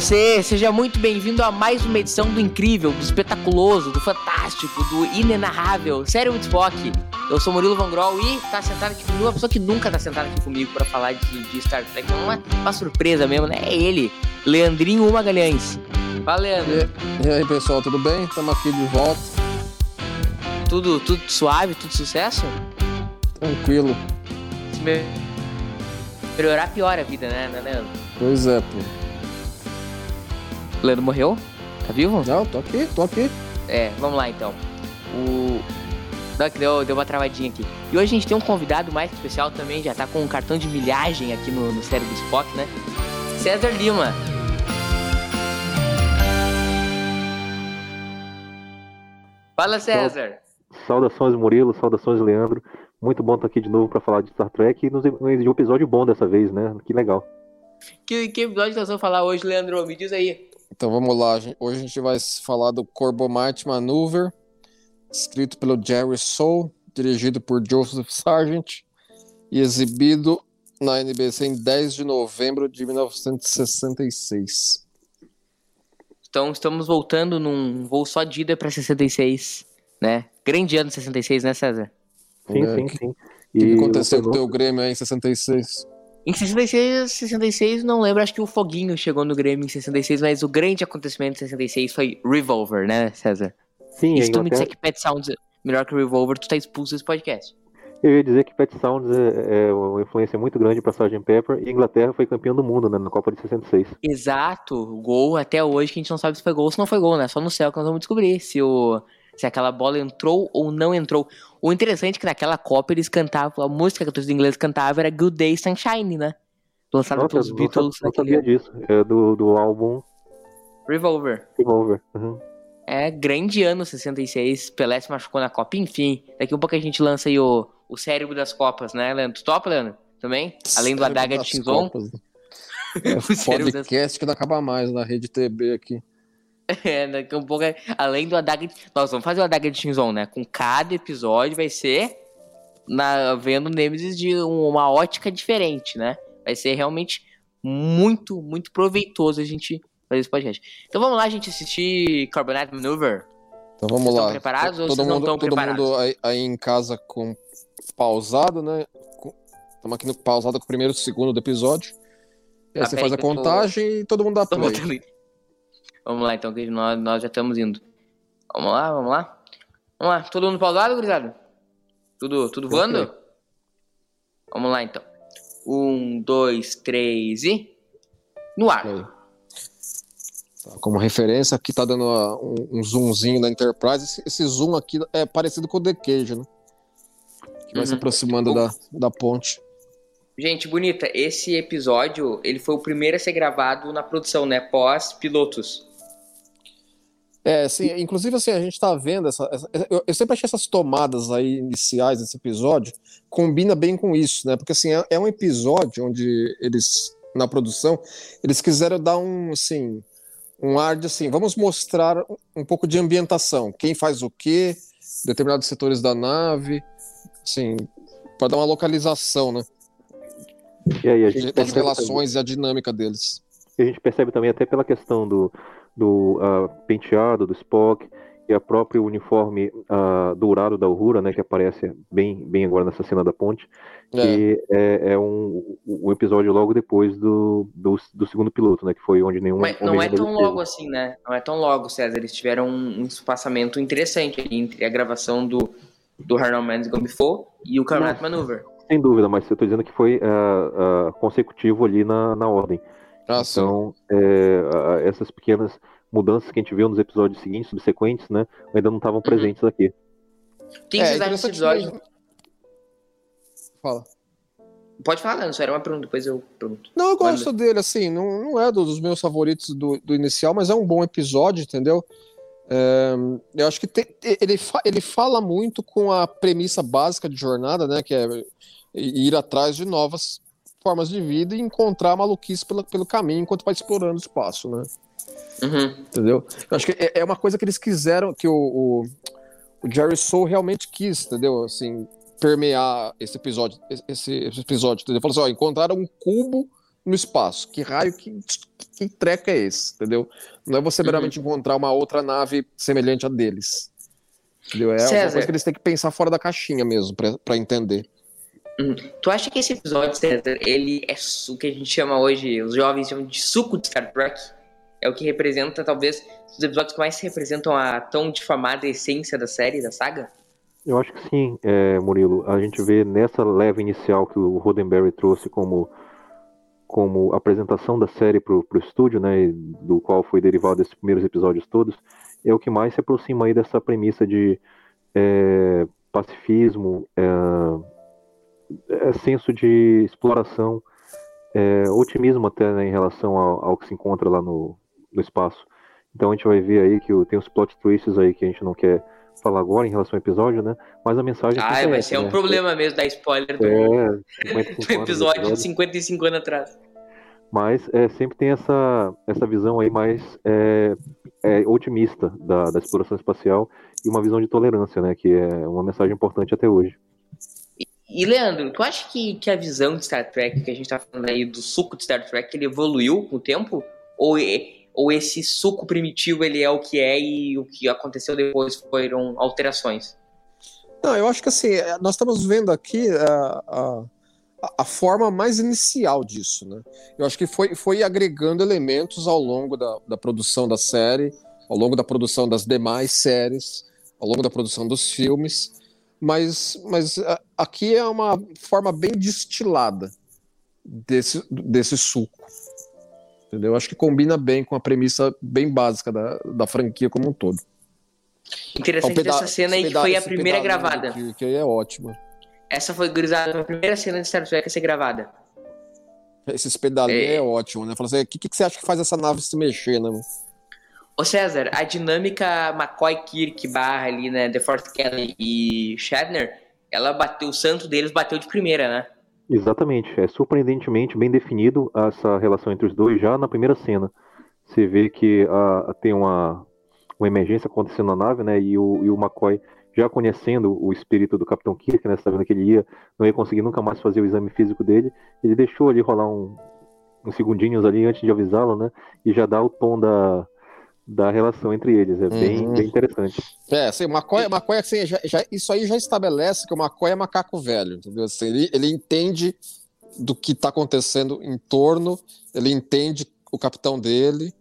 [0.00, 5.04] Você, seja muito bem-vindo a mais uma edição do incrível, do espetaculoso, do fantástico, do
[5.04, 6.74] inenarrável Sério with Spock.
[7.30, 9.98] Eu sou Murilo Van Grol e tá sentado aqui comigo uma pessoa que nunca tá
[9.98, 12.10] sentada aqui comigo pra falar de, de Star Trek.
[12.10, 13.56] É uma, uma surpresa mesmo, né?
[13.62, 14.10] É ele,
[14.46, 15.78] Leandrinho Magalhães.
[16.24, 16.90] Fala, Leandro.
[17.22, 18.24] E, e aí, pessoal, tudo bem?
[18.24, 19.20] Estamos aqui de volta.
[20.66, 22.46] Tudo, tudo suave, tudo sucesso?
[23.38, 23.94] Tranquilo.
[26.38, 27.90] Melhorar, piora a vida, né, né, Leandro?
[28.18, 28.99] Pois é, pô.
[30.82, 31.36] Leandro morreu?
[31.86, 32.22] Tá vivo?
[32.26, 33.30] Não, tô aqui, tô aqui.
[33.68, 34.54] É, vamos lá então.
[35.14, 35.60] O.
[36.38, 37.66] Não, que deu, deu uma travadinha aqui.
[37.92, 40.56] E hoje a gente tem um convidado mais especial também, já tá com um cartão
[40.56, 42.66] de milhagem aqui no, no série do Spock, né?
[43.38, 44.12] César Lima.
[49.56, 50.38] Fala, César.
[50.86, 52.62] Saudações Murilo, saudações Leandro.
[53.00, 55.86] Muito bom estar aqui de novo para falar de Star Trek e nos- um episódio
[55.86, 56.74] bom dessa vez, né?
[56.84, 57.24] Que legal.
[58.06, 59.86] Que, que episódio nós vamos falar hoje, Leandro?
[59.86, 60.49] Me diz aí.
[60.72, 61.36] Então vamos lá.
[61.58, 64.32] Hoje a gente vai falar do Corbomite Maneuver,
[65.12, 68.82] escrito pelo Jerry Soule, dirigido por Joseph Sargent
[69.50, 70.40] e exibido
[70.80, 74.86] na NBC em 10 de novembro de 1966.
[76.28, 79.66] Então, estamos voltando num voo só de ida pra 66,
[80.00, 80.26] né?
[80.46, 81.90] Grande ano 66, né, César?
[82.50, 83.08] Sim, É, sim, que- sim.
[83.08, 83.16] O
[83.58, 85.84] que, que aconteceu com o teu Grêmio aí em 66?
[86.26, 90.42] Em 66, 66, não lembro, acho que o Foguinho chegou no Grêmio em 66, mas
[90.42, 93.54] o grande acontecimento em 66 foi Revolver, né, César?
[93.92, 96.56] Sim, e se tu me disser que Pet Sounds é melhor que Revolver, tu tá
[96.56, 97.56] expulso desse podcast.
[98.02, 101.20] eu ia dizer que Pet Sounds é, é uma influência muito grande para Sgt.
[101.20, 103.88] Pepper e a Inglaterra foi campeão do mundo né, na Copa de 66.
[104.02, 106.86] Exato, gol até hoje que a gente não sabe se foi gol ou se não
[106.86, 107.28] foi gol, né?
[107.28, 109.02] Só no céu que nós vamos descobrir se, o,
[109.36, 111.28] se aquela bola entrou ou não entrou.
[111.60, 115.00] O interessante é que naquela Copa eles cantavam, a música que a torcida inglesa cantava
[115.00, 116.34] era Good Day Sunshine, né?
[116.92, 118.72] Lançada Nossa, pelos eu não, Beatles sa- não naquele sabia disso.
[118.88, 120.02] É do, do álbum
[120.88, 121.46] Revolver.
[121.56, 122.00] Revolver.
[122.14, 122.38] Uhum.
[122.86, 126.24] É, grande ano 66, Pelé se machucou na Copa, enfim.
[126.38, 129.40] Daqui a pouco a gente lança aí o, o cérebro das Copas, né, Leandro?
[129.40, 129.96] Tu topa, Leandro?
[130.20, 130.58] Também?
[130.76, 131.88] Além do Adaga de das Shinzon?
[131.88, 132.18] Copas, né?
[133.16, 136.02] o cérebro das Podcast que não acaba mais na rede TB aqui.
[136.84, 137.64] É, daqui a um pouco,
[137.98, 138.68] além do Adaga.
[138.94, 140.26] Nós vamos fazer o Adaga de Shinzon, né?
[140.26, 142.16] Com cada episódio vai ser
[142.88, 146.16] na, vendo Nemesis de um- uma ótica diferente, né?
[146.44, 147.22] Vai ser realmente
[147.62, 150.62] muito, muito proveitoso a gente fazer esse podcast.
[150.88, 153.26] Então vamos lá, gente assistir Carbonite Maneuver.
[153.76, 154.20] Então vamos Vocês lá.
[154.20, 155.84] estão preparados ou todo vocês não mundo, estão todo preparados?
[155.84, 157.34] mundo aí, aí em casa com
[157.96, 158.86] pausado, né?
[159.76, 161.94] Estamos aqui no pausado com o primeiro e o segundo do episódio.
[162.74, 165.00] E aí Tá, você faz a eu tô- contagem e todo mundo dá play.
[166.04, 167.80] Vamos lá, então, que nós, nós já estamos indo.
[168.54, 169.38] Vamos lá, vamos lá.
[169.98, 171.36] Vamos lá, todo mundo pausado, gurizada?
[172.18, 173.02] Tudo, tudo voando?
[173.02, 173.14] Ok.
[174.52, 175.02] Vamos lá, então.
[175.66, 177.70] Um, dois, três e...
[178.56, 178.86] No ar.
[178.86, 179.02] Aí.
[180.64, 182.04] Tá, Como referência, aqui tá dando
[182.42, 184.04] um, um zoomzinho na Enterprise.
[184.04, 186.44] Esse, esse zoom aqui é parecido com o The Cage, né?
[187.68, 187.98] Que vai se Uhum.
[187.98, 189.60] aproximando da, da ponte.
[190.36, 194.58] Gente, bonita, esse episódio, ele foi o primeiro a ser gravado na produção, né?
[194.60, 195.86] Pós-pilotos.
[197.44, 200.66] É, assim, inclusive assim, a gente tá vendo essa, essa- eu, eu sempre achei essas
[200.66, 202.92] tomadas aí iniciais desse episódio
[203.30, 204.56] combina bem com isso, né?
[204.56, 207.98] Porque assim, é, é um episódio onde eles na produção,
[208.42, 210.02] eles quiseram dar um assim,
[210.62, 212.22] um ar de assim, vamos mostrar
[212.54, 214.76] um, pouco de ambientação, quem faz o quê,
[215.24, 216.82] determinados setores da nave,
[217.42, 217.76] assim,
[218.38, 219.62] para dar uma localização, né?
[221.04, 223.42] E aí a gente Das percebe relações e a dinâmica deles.
[223.78, 225.52] E a gente percebe também até pela questão do,
[225.96, 228.08] do ah, penteado do Spock
[228.48, 233.04] e a próprio uniforme ah, dourado da Uhura, né, que aparece bem, bem agora nessa
[233.04, 233.68] cena da ponte,
[234.12, 234.20] É.
[234.20, 239.00] que é, é um, um episódio logo depois do, do, do segundo piloto, né, que
[239.02, 241.14] foi onde nenhum Mas não é tão logo assim, né?
[241.24, 242.16] Não é tão logo, César.
[242.18, 245.70] Eles tiveram um, um espaçamento interessante entre a gravação do,
[246.18, 248.64] do Harlan Man's Gone Before e o Camaraderie Maneuver.
[248.88, 252.80] Sem dúvida, mas eu estou dizendo que foi ah, ah, consecutivo ali na, na ordem.
[253.28, 253.60] Ah, sim.
[253.60, 255.78] Então, é, essas pequenas
[256.12, 259.92] mudanças que a gente viu nos episódios seguintes, subsequentes, né, ainda não estavam presentes aqui.
[260.88, 261.84] Quem É, interessante episódio?
[261.86, 262.00] mesmo.
[263.82, 264.04] Fala.
[265.04, 266.90] Pode falar, não, só era uma pergunta, depois eu pergunto.
[266.94, 267.64] Não, eu gosto Manda.
[267.64, 271.02] dele, assim, não, não é dos meus favoritos do, do inicial, mas é um bom
[271.02, 272.04] episódio, entendeu?
[272.68, 273.14] É,
[273.54, 274.06] eu acho que tem,
[274.40, 278.02] ele, fa, ele fala muito com a premissa básica de jornada, né?
[278.02, 278.26] Que é
[278.94, 280.40] ir atrás de novas
[280.82, 284.82] formas de vida e encontrar maluquice pelo, pelo caminho enquanto vai explorando o espaço, né?
[285.62, 285.84] Uhum.
[286.00, 286.46] Entendeu?
[286.70, 289.02] Eu acho que é, é, uma coisa que eles quiseram, que o, o,
[289.82, 291.64] o Jerry Soul realmente quis, entendeu?
[291.64, 292.06] Assim,
[292.40, 293.78] permear esse episódio,
[294.08, 295.20] esse, esse episódio, entendeu?
[295.20, 296.68] Falou assim, ó, encontraram um cubo
[297.04, 297.68] no espaço.
[297.68, 298.40] Que raio, que,
[298.96, 300.28] que treca é esse, entendeu?
[300.66, 301.44] Não é você meramente uhum.
[301.44, 303.90] encontrar uma outra nave semelhante a deles.
[304.68, 304.92] Entendeu?
[304.92, 308.08] É César, uma coisa que eles têm que pensar fora da caixinha mesmo, para entender.
[308.80, 308.94] Hum.
[309.20, 311.14] Tu acha que esse episódio, César, ele é
[311.50, 314.40] o que a gente chama hoje, os jovens chamam de suco de Star Trek?
[315.02, 319.46] É o que representa, talvez, os episódios que mais representam a tão difamada essência da
[319.46, 320.30] série, da saga?
[320.86, 322.44] Eu acho que sim, é, Murilo.
[322.50, 325.90] A gente vê nessa leva inicial que o Roddenberry trouxe como,
[326.86, 331.66] como apresentação da série para o estúdio, né, do qual foi derivado esses primeiros episódios
[331.66, 331.94] todos,
[332.44, 334.58] é o que mais se aproxima aí dessa premissa de
[335.14, 337.22] é, pacifismo, é,
[338.88, 340.82] é, senso de exploração,
[341.54, 344.76] é, otimismo até né, em relação ao, ao, que se encontra lá no,
[345.12, 345.64] no espaço.
[346.14, 348.64] Então a gente vai ver aí que tem os plot twists aí que a gente
[348.64, 349.04] não quer
[349.42, 350.76] falar agora em relação ao episódio, né?
[351.04, 351.60] Mas a mensagem.
[351.60, 352.26] Ah, vai ser né?
[352.26, 354.08] um problema mesmo dar spoiler do, é,
[354.86, 356.78] do episódio de 55 anos atrás.
[357.52, 360.96] Mas é, sempre tem essa, essa visão aí mais é,
[361.42, 363.68] é, otimista da, da exploração espacial
[364.04, 365.14] e uma visão de tolerância, né?
[365.16, 366.96] Que é uma mensagem importante até hoje.
[368.12, 370.98] E, Leandro, tu acha que, que a visão de Star Trek, que a gente tá
[370.98, 373.84] falando aí do suco de Star Trek, ele evoluiu com o tempo?
[374.18, 374.36] Ou,
[374.92, 379.40] ou esse suco primitivo ele é o que é e o que aconteceu depois foram
[379.40, 380.16] alterações?
[381.02, 383.26] Não, eu acho que assim, é, nós estamos vendo aqui a, é,
[383.68, 384.04] a,
[384.78, 386.82] a, forma mais inicial disso, né?
[387.16, 391.32] Eu acho que foi, foi agregando elementos ao longo da, da produção da série,
[391.68, 393.84] ao longo da produção das demais séries,
[394.18, 395.79] ao longo da produção dos filmes,
[396.20, 397.18] mas, mas
[397.56, 400.10] aqui é uma forma bem destilada
[400.84, 402.44] desse, desse suco.
[403.48, 403.74] Entendeu?
[403.74, 407.58] Acho que combina bem com a premissa bem básica da, da franquia como um todo.
[408.78, 411.12] Interessante é dessa cena aí que foi a primeira gravada.
[411.12, 412.16] Que, que é ótima.
[412.68, 415.28] Essa foi grisada a primeira cena de Star Trek a ser gravada.
[416.46, 417.34] Esse pedalinhos é...
[417.36, 417.94] é ótimo, né?
[417.96, 420.10] Fala assim, o que, que você acha que faz essa nave se mexer, né?
[421.18, 426.52] Ô César, a dinâmica McCoy Kirk barra ali, né, The Force Kelly e Shatner,
[426.90, 429.06] ela bateu, o santo deles bateu de primeira, né?
[429.48, 434.10] Exatamente, é surpreendentemente bem definido essa relação entre os dois já na primeira cena.
[434.64, 436.64] Você vê que a, tem uma,
[437.18, 439.60] uma emergência acontecendo na nave, né, e o, e o McCoy
[439.92, 442.86] já conhecendo o espírito do Capitão Kirk, né, sabendo que ele ia,
[443.18, 446.56] não ia conseguir nunca mais fazer o exame físico dele, ele deixou ali rolar um,
[447.26, 448.90] uns segundinhos ali antes de avisá-lo, né,
[449.26, 450.46] e já dá o tom da,
[451.10, 452.20] da relação entre eles.
[452.22, 452.74] É bem, uhum.
[452.74, 453.42] bem interessante.
[453.68, 457.10] É, assim, o McCoy, McCoy assim, já, já, isso aí já estabelece que o McCoy
[457.10, 458.24] é macaco velho, entendeu?
[458.24, 459.54] Assim, ele, ele entende
[460.18, 462.18] do que está acontecendo em torno,
[462.54, 464.52] ele entende o capitão dele.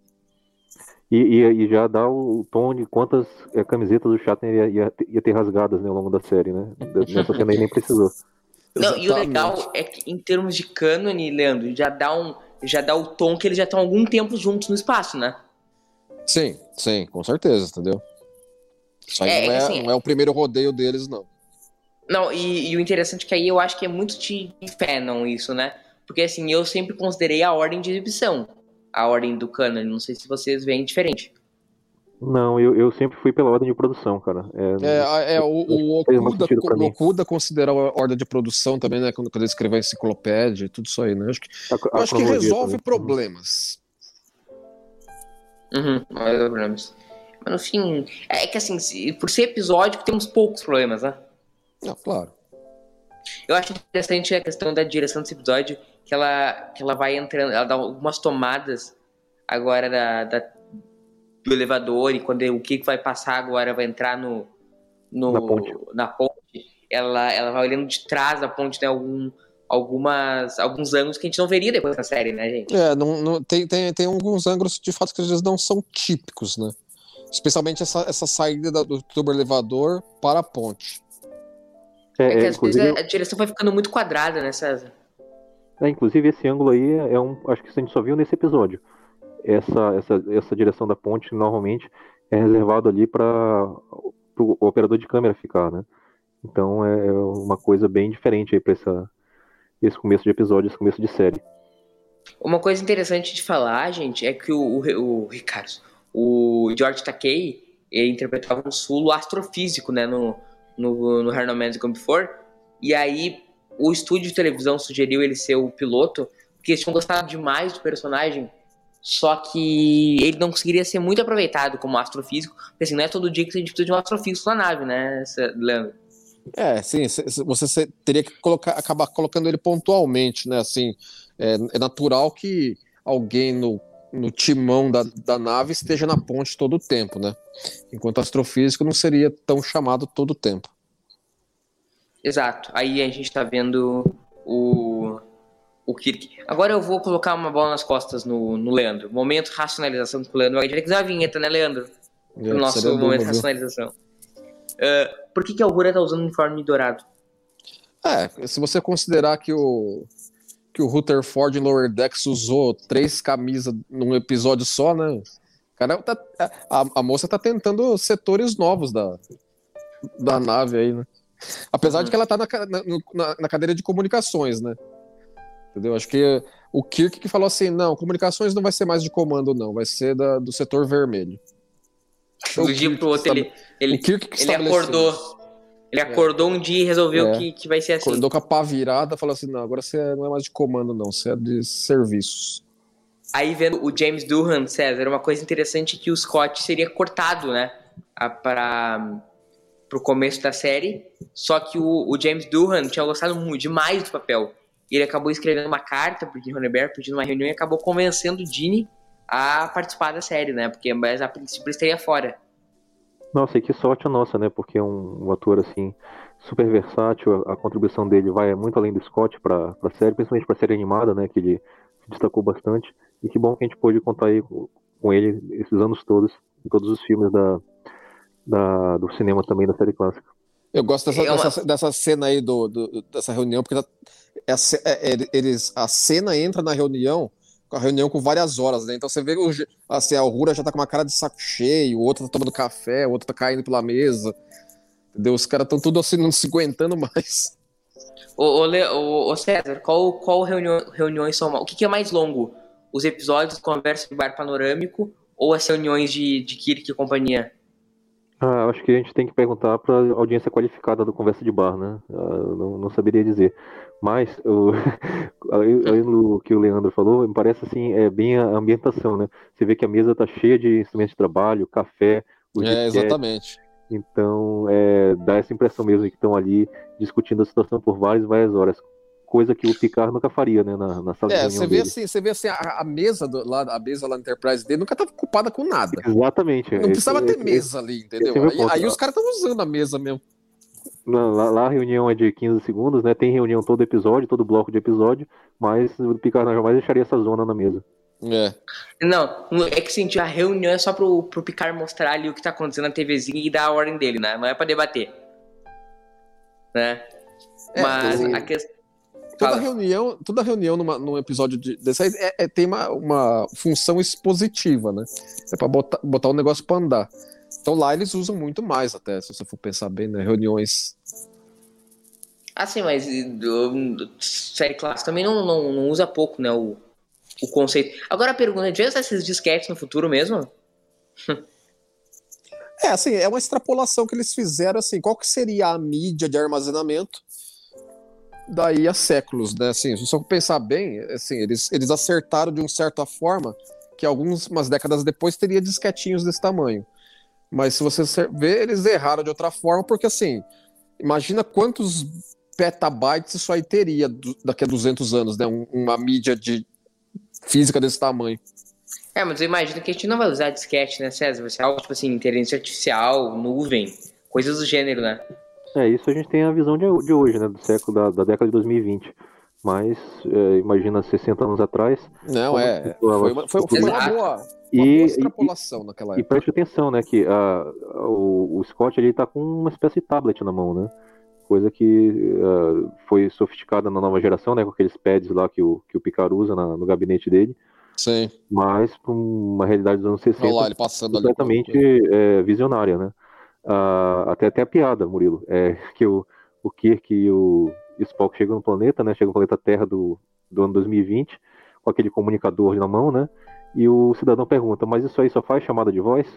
[1.11, 4.93] E, e, e já dá o, tom de quantas é, camisetas o Shatner ia, ia,
[5.07, 6.71] ia, ter rasgadas né, ao longo da série, né?
[7.07, 8.09] Nessa cena aí nem precisou.
[8.75, 12.81] Não, e o legal é que em termos de cânone, Leandro, já dá um já
[12.81, 15.35] dá o tom que eles já estão há algum tempo juntos no espaço, né?
[16.29, 17.99] Sim, sim, com certeza, entendeu?
[19.07, 21.25] Isso aí é, não, é, assim, não é o primeiro rodeio deles, não.
[22.07, 24.53] Não, e, e, o interessante é que aí eu acho que é muito de
[25.03, 25.73] não isso, né?
[26.05, 28.47] Porque assim, eu sempre considerei a ordem de exibição,
[28.93, 29.83] a ordem do canon.
[29.83, 31.33] Não sei se vocês veem diferente.
[32.21, 34.45] Não, eu, eu sempre fui pela ordem de produção, cara.
[34.53, 36.45] É, é, é o, o, Okuda,
[36.77, 39.11] o Okuda considera a ordem de produção também, né?
[39.11, 41.27] Quando, quando ele escreveu a enciclopédia e tudo isso aí, né?
[41.27, 42.83] Acho que, a, a acho que resolve também.
[42.83, 43.78] problemas.
[45.75, 46.95] Uhum, problemas.
[47.43, 51.13] Mas no fim, é que assim, por ser episódico, temos poucos problemas, né?
[51.81, 52.31] Não, claro.
[53.47, 57.51] Eu acho interessante a questão da direção desse episódio, que ela, que ela vai entrando,
[57.51, 58.95] ela dá algumas tomadas
[59.47, 60.39] agora da, da
[61.45, 64.47] do elevador e quando o que vai passar agora vai entrar no,
[65.11, 65.73] no na, ponte.
[65.93, 69.31] na ponte, ela, ela vai olhando de trás da ponte, tem né, algum
[69.69, 72.75] algumas, alguns ângulos que a gente não veria depois na série, né, gente?
[72.75, 75.83] É, não, não, tem, tem, tem alguns ângulos de fato que às vezes não são
[75.91, 76.71] típicos, né?
[77.31, 80.99] Especialmente essa, essa saída do tubo elevador para a ponte.
[82.17, 84.91] É, é que às vezes a, a direção vai ficando muito quadrada, né, César?
[85.79, 87.37] É, inclusive esse ângulo aí é um.
[87.47, 88.81] Acho que a gente só viu nesse episódio.
[89.45, 91.89] Essa, essa, essa direção da ponte normalmente
[92.29, 93.65] é reservado ali para
[94.37, 95.85] o operador de câmera ficar, né?
[96.43, 99.09] Então é uma coisa bem diferente aí para essa
[99.81, 101.41] esse começo de episódio, esse começo de série.
[102.39, 105.71] Uma coisa interessante de falar, gente, é que o, o, o Ricardo,
[106.13, 110.35] o George Takei, ele interpretava um sulo astrofísico, né, no,
[110.77, 112.29] no, no No Man's Gone Before,
[112.81, 113.43] e aí
[113.77, 117.79] o estúdio de televisão sugeriu ele ser o piloto, porque eles tinham gostado demais do
[117.79, 118.51] personagem,
[119.01, 123.31] só que ele não conseguiria ser muito aproveitado como astrofísico, porque assim, não é todo
[123.31, 125.23] dia que a gente precisa de um astrofísico na nave, né,
[125.55, 125.93] Leandro?
[126.55, 127.05] É, sim,
[127.45, 130.59] você teria que colocar, acabar colocando ele pontualmente, né?
[130.59, 130.95] Assim,
[131.37, 133.79] é, é natural que alguém no,
[134.11, 137.35] no timão da, da nave esteja na ponte todo o tempo, né?
[137.91, 140.69] Enquanto astrofísico não seria tão chamado todo o tempo.
[142.23, 142.69] Exato.
[142.73, 144.15] Aí a gente está vendo
[144.45, 145.19] o,
[145.85, 146.29] o Kirk.
[146.47, 149.11] Agora eu vou colocar uma bola nas costas no, no Leandro.
[149.11, 150.59] Momento racionalização com o Leandro.
[150.59, 151.87] A gente vai a vinheta, né, Leandro?
[152.37, 153.93] É, o nosso momento de racionalização.
[154.79, 157.03] Uh, por que, que a Aurora tá usando uniforme dourado?
[158.05, 160.05] É, se você considerar que o
[160.73, 165.21] que o Rutherford em Lower Decks usou três camisas num episódio só, né?
[165.75, 166.17] Cara, tá,
[166.69, 169.17] a, a, moça tá tentando setores novos da,
[170.19, 171.05] da nave aí, né?
[171.71, 172.47] Apesar de que ela tá na,
[173.13, 174.73] na, na, cadeira de comunicações, né?
[175.71, 175.95] Entendeu?
[175.95, 179.53] Acho que o Kirk que falou assim: não, comunicações não vai ser mais de comando,
[179.53, 181.39] não, vai ser da, do setor vermelho.
[182.55, 183.99] Do dia pro outro, ele, ele,
[184.39, 185.39] ele acordou.
[185.91, 186.53] Ele acordou é.
[186.53, 187.37] um dia e resolveu é.
[187.37, 188.09] que, que vai ser assim.
[188.09, 190.93] Acordou com a pá virada falou assim: não, agora você não é mais de comando,
[190.93, 192.63] não, você é de serviços.
[193.33, 197.51] Aí vendo o James Durham, César, uma coisa interessante é que o Scott seria cortado,
[197.51, 197.71] né?
[198.15, 199.21] Para
[199.89, 201.03] pro começo da série.
[201.33, 204.53] Só que o, o James Durham tinha gostado muito, demais do papel.
[204.91, 208.41] E ele acabou escrevendo uma carta pro Dean Ronenberg, pedindo uma reunião e acabou convencendo
[208.41, 208.87] o Dini
[209.29, 210.69] a participar da série, né?
[210.69, 212.37] Porque mas a princípio estaria fora.
[213.33, 214.49] Nossa, e que sorte a nossa, né?
[214.49, 215.93] Porque é um, um ator assim
[216.39, 220.47] super versátil, a, a, contribuição dele vai muito além do Scott para a série, principalmente
[220.47, 221.27] para a série animada, né?
[221.27, 221.57] Que ele
[222.03, 222.93] se destacou bastante.
[223.21, 224.41] E que bom que a gente pôde contar aí
[225.01, 226.31] com ele esses anos todos,
[226.65, 227.59] em todos os filmes da,
[228.47, 230.25] da do cinema também da série clássica.
[230.73, 231.43] Eu gosto dessa, é uma...
[231.43, 233.75] dessa, dessa, cena aí do, do, dessa reunião, porque
[234.45, 234.53] é,
[234.85, 237.31] é, eles, a cena entra na reunião
[237.71, 238.95] a reunião com várias horas, né?
[238.95, 239.49] Então você vê o,
[239.87, 242.51] assim, a Aurora já tá com uma cara de saco cheio, o outro tá tomando
[242.51, 244.35] café, o outro tá caindo pela mesa.
[245.11, 245.33] Entendeu?
[245.33, 247.57] Os caras estão tudo assim, não se aguentando mais.
[248.37, 251.53] Ô, ô, ô, ô César, qual, qual reunião, reuniões são.
[251.55, 252.53] O que, que, é mais longo?
[252.91, 257.51] Os episódios de conversa de bar panorâmico ou as reuniões de, de Kirk e companhia?
[258.39, 261.51] Ah, acho que a gente tem que perguntar para a audiência qualificada do Conversa de
[261.51, 261.99] Bar, né?
[262.09, 263.53] Ah, não, não saberia dizer.
[264.01, 264.71] Mas o,
[265.51, 269.27] além do que o Leandro falou, me parece assim, é bem a ambientação, né?
[269.53, 272.23] Você vê que a mesa tá cheia de instrumentos de trabalho, café,
[272.55, 273.59] o É, exatamente.
[273.91, 278.53] Então, é, dá essa impressão mesmo que estão ali discutindo a situação por várias várias
[278.53, 278.77] horas.
[279.25, 282.07] Coisa que o Picard nunca faria, né, na, na sala é, de você vê assim,
[282.07, 284.95] você vê assim, a, a mesa do, lá, a mesa lá na Enterprise dele nunca
[284.95, 286.01] estava ocupada com nada.
[286.03, 286.71] Exatamente.
[286.73, 288.33] Não precisava ter mesa ali, entendeu?
[288.35, 290.21] É aí, aí os caras estão usando a mesa mesmo.
[291.09, 293.13] Lá, lá, a reunião é de 15 segundos, né?
[293.13, 295.27] Tem reunião todo episódio, todo bloco de episódio,
[295.59, 297.83] mas o Picard jamais deixaria essa zona na mesa.
[298.21, 298.53] É.
[299.01, 302.41] Não, é que sim, a reunião é só pro, pro Picard mostrar ali o que
[302.41, 304.37] tá acontecendo na TVzinha e dar a ordem dele, né?
[304.37, 305.11] Não é pra debater.
[306.75, 307.01] Né?
[307.73, 308.79] É, mas a questão.
[309.37, 313.47] Toda reunião, toda reunião numa, num episódio de, desse aí é, é, tem uma, uma
[313.55, 315.05] função expositiva, né?
[315.53, 317.09] É pra botar, botar o negócio pra andar.
[317.61, 320.23] Então lá eles usam muito mais, até, se você for pensar bem, né?
[320.23, 320.95] Reuniões.
[322.55, 326.51] Ah, sim, mas do, série clássica também não, não, não, usa pouco, né?
[326.51, 326.75] O,
[327.41, 327.97] o conceito.
[328.09, 330.49] Agora a pergunta é: usar esses disquetes no futuro mesmo?
[332.83, 336.37] é, assim, é uma extrapolação que eles fizeram, assim, qual que seria a mídia de
[336.37, 337.21] armazenamento
[338.49, 339.69] daí a séculos, né?
[339.69, 343.55] Assim, se você pensar bem, assim, eles, eles acertaram de uma certa forma
[343.97, 346.85] que algumas décadas depois teria disquetinhos desse tamanho.
[347.51, 350.43] Mas se você ver, eles erraram de outra forma, porque assim,
[350.99, 352.05] imagina quantos
[352.55, 354.07] petabytes isso aí teria
[354.43, 355.45] daqui a 200 anos, né?
[355.71, 356.65] uma mídia de
[357.43, 358.37] física desse tamanho.
[359.15, 361.41] É, mas eu imagino que a gente não vai usar disquete, né, César?
[361.41, 363.91] Vai ser algo tipo assim, inteligência artificial, nuvem,
[364.29, 365.19] coisas do gênero, né?
[365.75, 367.47] É, isso a gente tem a visão de, de hoje, né?
[367.47, 369.13] Do século, da, da década de 2020.
[369.63, 371.99] Mas, é, imagina 60 anos atrás.
[372.27, 372.95] Não, é.
[372.99, 376.21] Foi uma, foi, foi uma boa e, extrapolação e, naquela época.
[376.21, 377.71] E preste atenção, né, que a,
[378.05, 380.89] o, o Scott ele tá com uma espécie de tablet na mão, né?
[381.47, 385.81] Coisa que uh, foi sofisticada na nova geração, né, com aqueles pads lá que o,
[385.89, 387.55] que o Picard usa na, no gabinete dele.
[387.97, 388.29] Sim.
[388.49, 392.97] Mas para uma realidade dos anos 60 Olha lá, ele passando completamente ali, é, visionária,
[392.97, 393.11] né?
[393.65, 396.25] Uh, até até a piada, Murilo, é que o,
[396.63, 399.13] o Kirk e o, Spock chega no planeta, né?
[399.13, 400.17] Chega no planeta Terra do,
[400.49, 401.37] do ano 2020,
[401.83, 403.27] com aquele comunicador na mão, né?
[403.75, 406.27] E o cidadão pergunta, mas isso aí só faz chamada de voz?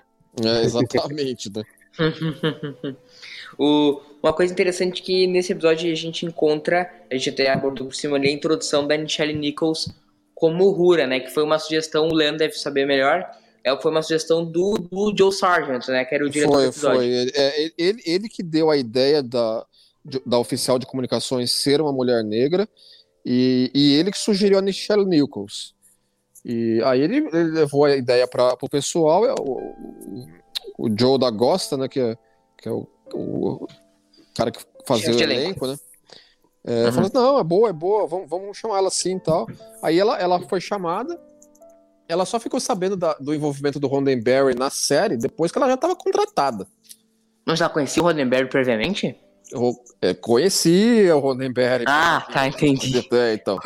[0.45, 1.62] É, exatamente, né?
[3.59, 7.95] o, uma coisa interessante que nesse episódio a gente encontra, a gente até abordou por
[7.95, 9.89] cima ali, a introdução da Nichelle Nichols
[10.35, 11.21] como Rura, né?
[11.21, 13.25] Que foi uma sugestão, o Leandro deve saber melhor,
[13.65, 16.05] é, foi uma sugestão do, do Joe Sargent, né?
[16.05, 16.99] Que era o diretor foi, do episódio.
[16.99, 19.65] Foi, ele, é, ele, ele que deu a ideia da,
[20.27, 22.69] da oficial de comunicações ser uma mulher negra
[23.25, 25.75] e, e ele que sugeriu a Nichelle Nichols.
[26.44, 30.26] E aí ele, ele levou a ideia para o pessoal, é o, o,
[30.78, 32.16] o, Joe da Gosta, né, que é,
[32.58, 33.66] que é o, o
[34.34, 35.76] cara que fazia o elenco, né?
[36.64, 36.92] É, uhum.
[36.92, 39.46] Falou assim, não, é boa, é boa, vamos, vamos chamar ela assim e tal.
[39.82, 41.20] Aí ela, ela foi chamada,
[42.08, 45.75] ela só ficou sabendo da, do envolvimento do Roddenberry na série depois que ela já
[45.75, 46.66] estava contratada.
[47.44, 49.16] Mas ela conhecia o Roddenberry previamente?
[50.00, 51.85] É, conhecia o Roddenberry.
[51.87, 53.06] Ah, tá, entendi.
[53.12, 53.59] É, então.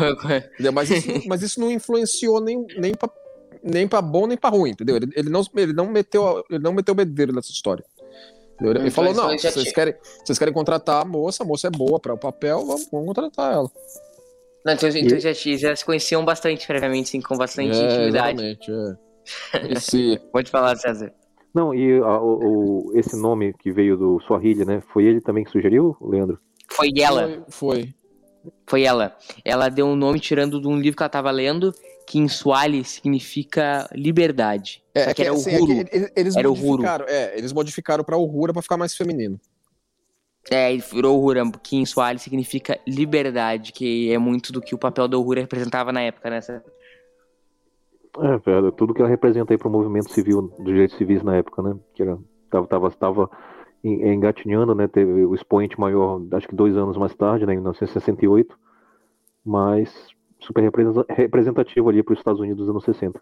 [0.72, 3.08] mas, isso, mas isso não influenciou nem, nem pra,
[3.62, 4.96] nem pra bom nem pra ruim, entendeu?
[4.96, 7.84] Ele, ele, não, ele, não, meteu, ele não meteu bedelho nessa história.
[8.54, 8.82] Entendeu?
[8.82, 12.14] Ele falou, não, vocês querem, vocês querem contratar a moça, a moça é boa para
[12.14, 13.70] o papel, vamos, vamos contratar ela.
[14.64, 18.42] Não, então, então já, já se conheciam bastante previamente, sim, com bastante é, intimidade.
[18.42, 18.70] Exatamente,
[20.12, 20.18] é.
[20.32, 21.12] Pode falar, César.
[21.56, 24.82] Não, e a, o, esse nome que veio do Swahili, né?
[24.92, 26.38] Foi ele também que sugeriu, Leandro?
[26.70, 27.46] Foi ela.
[27.48, 27.94] Foi.
[28.66, 29.16] Foi ela.
[29.42, 31.72] Ela deu um nome tirando de um livro que ela estava lendo,
[32.06, 34.84] que em Swahili significa liberdade.
[34.94, 35.72] É, que era assim, o Huru.
[35.90, 37.14] É eles era modificaram, o Huru.
[37.14, 39.40] É, eles modificaram para Uhura para ficar mais feminino.
[40.50, 45.08] É, virou Uhura, que em Swahili significa liberdade, que é muito do que o papel
[45.08, 46.40] da Uhura representava na época, né?
[48.18, 51.62] É, velho, tudo que ela representa aí pro movimento civil, dos direitos civis na época,
[51.62, 51.76] né?
[51.94, 52.18] Que era,
[52.50, 53.30] tava, tava, tava
[53.84, 54.88] engatinhando, né?
[54.88, 57.52] Teve o expoente maior, acho que dois anos mais tarde, né?
[57.52, 58.56] Em 1968,
[59.44, 59.92] mas
[60.40, 60.62] super
[61.08, 63.20] representativo ali para os Estados Unidos dos anos 60.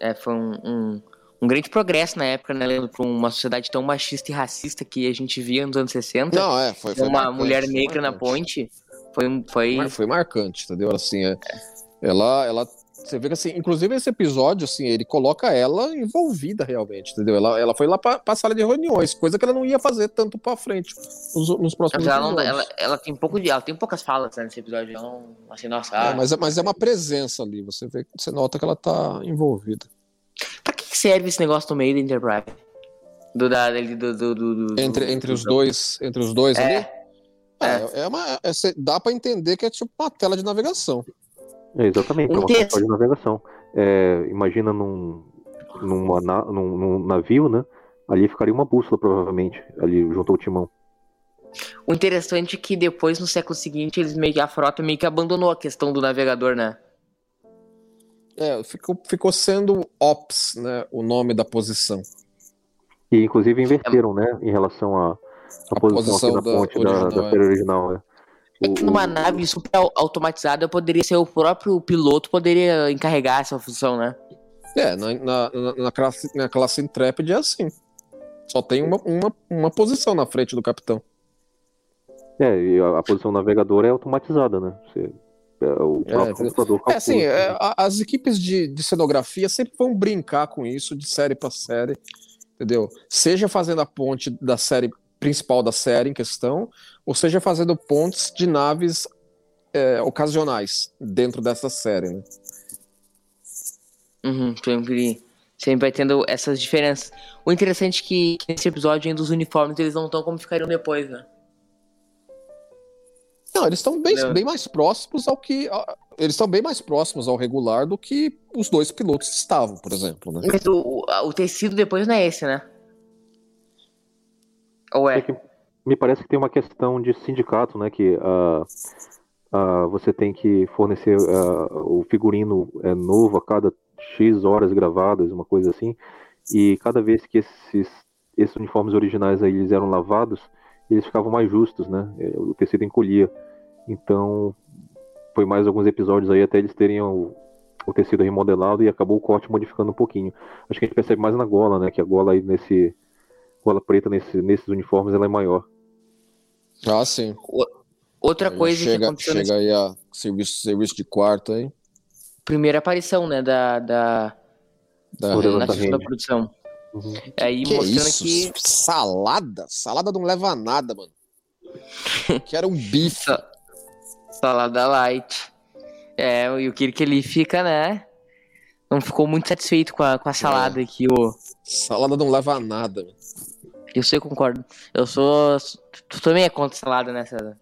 [0.00, 1.02] É, foi um, um,
[1.40, 2.66] um grande progresso na época, né?
[2.66, 6.38] Lembro, para uma sociedade tão machista e racista que a gente via nos anos 60.
[6.38, 8.70] Não, é, foi, foi Uma marcante, mulher foi negra na ponte.
[9.14, 9.88] Foi, foi...
[9.88, 10.90] Foi marcante, entendeu?
[10.92, 11.36] Assim, é,
[12.02, 17.12] ela, ela você vê que assim, inclusive esse episódio, assim, ele coloca ela envolvida realmente,
[17.12, 17.34] entendeu?
[17.34, 20.08] Ela, ela foi lá pra, pra sala de reuniões, coisa que ela não ia fazer
[20.08, 20.94] tanto pra frente
[21.34, 24.36] nos, nos próximos Mas ela, não, ela, ela tem pouco de, ela tem poucas falas
[24.36, 24.94] né, nesse episódio.
[24.96, 25.94] Ela não, assim, nossa.
[25.94, 28.76] É, ah, mas, é- mas é uma presença ali, você vê, você nota que ela
[28.76, 29.86] tá envolvida.
[30.62, 32.44] Pra que serve esse negócio no meio da Enterprise?
[33.34, 36.76] Do, da, do, do, do, do- Entre, entre os dois, entre os dois É.
[36.76, 36.86] ali.
[37.60, 41.04] É, é uma, é- dá pra entender que é tipo uma tela de navegação.
[41.76, 43.42] É, exatamente, é Um uma controle de navegação.
[43.74, 45.22] É, imagina num,
[45.82, 47.64] numa na- num, num navio, né?
[48.08, 50.68] Ali ficaria uma bússola, provavelmente, ali junto ao timão.
[51.86, 55.06] O interessante é que depois, no século seguinte, eles meio que, a frota meio que
[55.06, 56.76] abandonou a questão do navegador, né?
[58.36, 60.84] É, ficou, ficou sendo OPS, né?
[60.90, 62.02] O nome da posição.
[63.10, 64.38] E inclusive inverteram, né?
[64.42, 65.16] Em relação à
[65.70, 67.30] à A posição, posição aqui da na ponte da, original, da é.
[67.30, 67.92] série original.
[67.92, 68.02] né?
[68.62, 72.90] É O- que numa o- nave super au- automatizada poderia ser o próprio piloto poderia
[72.90, 74.14] encarregar essa função, né?
[74.76, 77.68] É, na, na, na- classe, na classe Intrepid é assim.
[78.48, 81.00] Só tem uma, uma, uma posição na frente do capitão.
[82.38, 84.76] É, e a, a posição navegadora é automatizada, né?
[84.92, 85.10] Você,
[85.60, 87.32] é, o É, próprio computador É assim, calcula.
[87.32, 91.50] é, a- as equipes de, de cenografia sempre vão brincar com isso de série pra
[91.50, 91.96] série,
[92.56, 92.88] entendeu?
[93.08, 94.90] Seja fazendo a ponte da série
[95.24, 96.68] principal da série em questão,
[97.06, 99.08] ou seja fazendo pontes de naves
[99.72, 102.22] é, ocasionais dentro dessa série, né?
[104.22, 105.24] Uhum, sempre,
[105.56, 107.10] sempre vai tendo essas diferenças.
[107.44, 110.68] O interessante é que, que nesse episódio ainda os uniformes eles não estão como ficariam
[110.68, 111.24] depois, né?
[113.54, 115.68] Não, eles estão bem, bem mais próximos ao que.
[115.68, 119.92] a- eles estão bem mais próximos ao regular do que os dois pilotos estavam, por
[119.92, 120.40] exemplo, né?
[120.52, 122.62] Mas o, o tecido depois não é esse, né?
[124.94, 125.22] Ou É é?
[125.22, 125.34] que
[125.84, 127.90] me parece que tem uma questão de sindicato, né?
[127.90, 128.62] Que ah,
[129.52, 133.72] ah, você tem que fornecer ah, o figurino é, novo a cada
[134.16, 135.96] X horas gravadas, uma coisa assim.
[136.52, 137.88] E cada vez que esses,
[138.36, 140.40] esses uniformes originais aí eles eram lavados,
[140.90, 142.12] eles ficavam mais justos, né?
[142.18, 143.30] é, O tecido encolhia.
[143.88, 144.54] Então,
[145.34, 147.34] foi mais alguns episódios aí até eles terem o,
[147.86, 150.32] o tecido remodelado e acabou o corte modificando um pouquinho.
[150.68, 151.90] Acho que a gente percebe mais na gola, né?
[151.90, 152.94] Que a gola aí nesse
[153.64, 155.64] gola preta nesse, nesses uniformes ela é maior.
[156.86, 157.34] Ah, sim.
[158.20, 161.70] Outra Aí coisa que chega, aconteceu chega nessa aí a serviço, serviço de quarto aí.
[162.44, 163.42] primeira aparição, né?
[163.42, 164.36] Da, da,
[165.18, 165.98] Da da rede.
[166.04, 166.50] produção.
[166.94, 167.12] Uhum.
[167.40, 168.22] Aí Que mostrando isso?
[168.24, 168.52] que.
[168.56, 169.66] Salada?
[169.68, 171.10] Salada não leva a nada, mano.
[172.46, 173.24] que era um bife.
[173.24, 173.50] Sa-
[174.40, 175.52] Salada light.
[176.16, 178.06] É, e o Kirk ele fica, né?
[178.90, 180.84] Não ficou muito satisfeito com a, com a salada É.
[180.84, 181.34] aqui, o.
[181.64, 183.02] Salada não leva a nada.
[183.02, 183.14] meu.
[183.94, 184.64] Eu sei, eu concordo.
[184.92, 185.56] Eu sou.
[186.08, 187.56] Tu também é contra salada, né, César?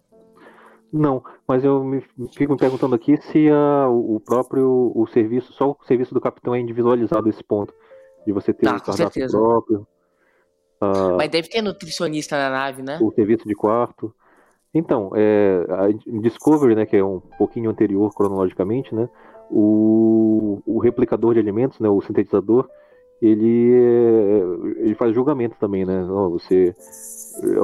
[0.91, 2.01] Não, mas eu me
[2.35, 6.53] fico me perguntando aqui se a- o próprio o serviço, só o serviço do capitão
[6.53, 7.73] é individualizado esse ponto.
[8.25, 9.37] De você ter Ah, o com cardápio certeza.
[9.37, 9.87] próprio,
[10.79, 12.99] ah, Mas deve ter nutricionista na nave, né?
[13.01, 14.13] o serviço de quarto.
[14.73, 19.07] Então, é, a Discovery, né, que é um pouquinho anterior cronologicamente, né,
[19.49, 22.67] o, o replicador de alimentos, né, o sintetizador,
[23.25, 26.03] ele, é, ele faz julgamento também, né?
[26.31, 26.75] Você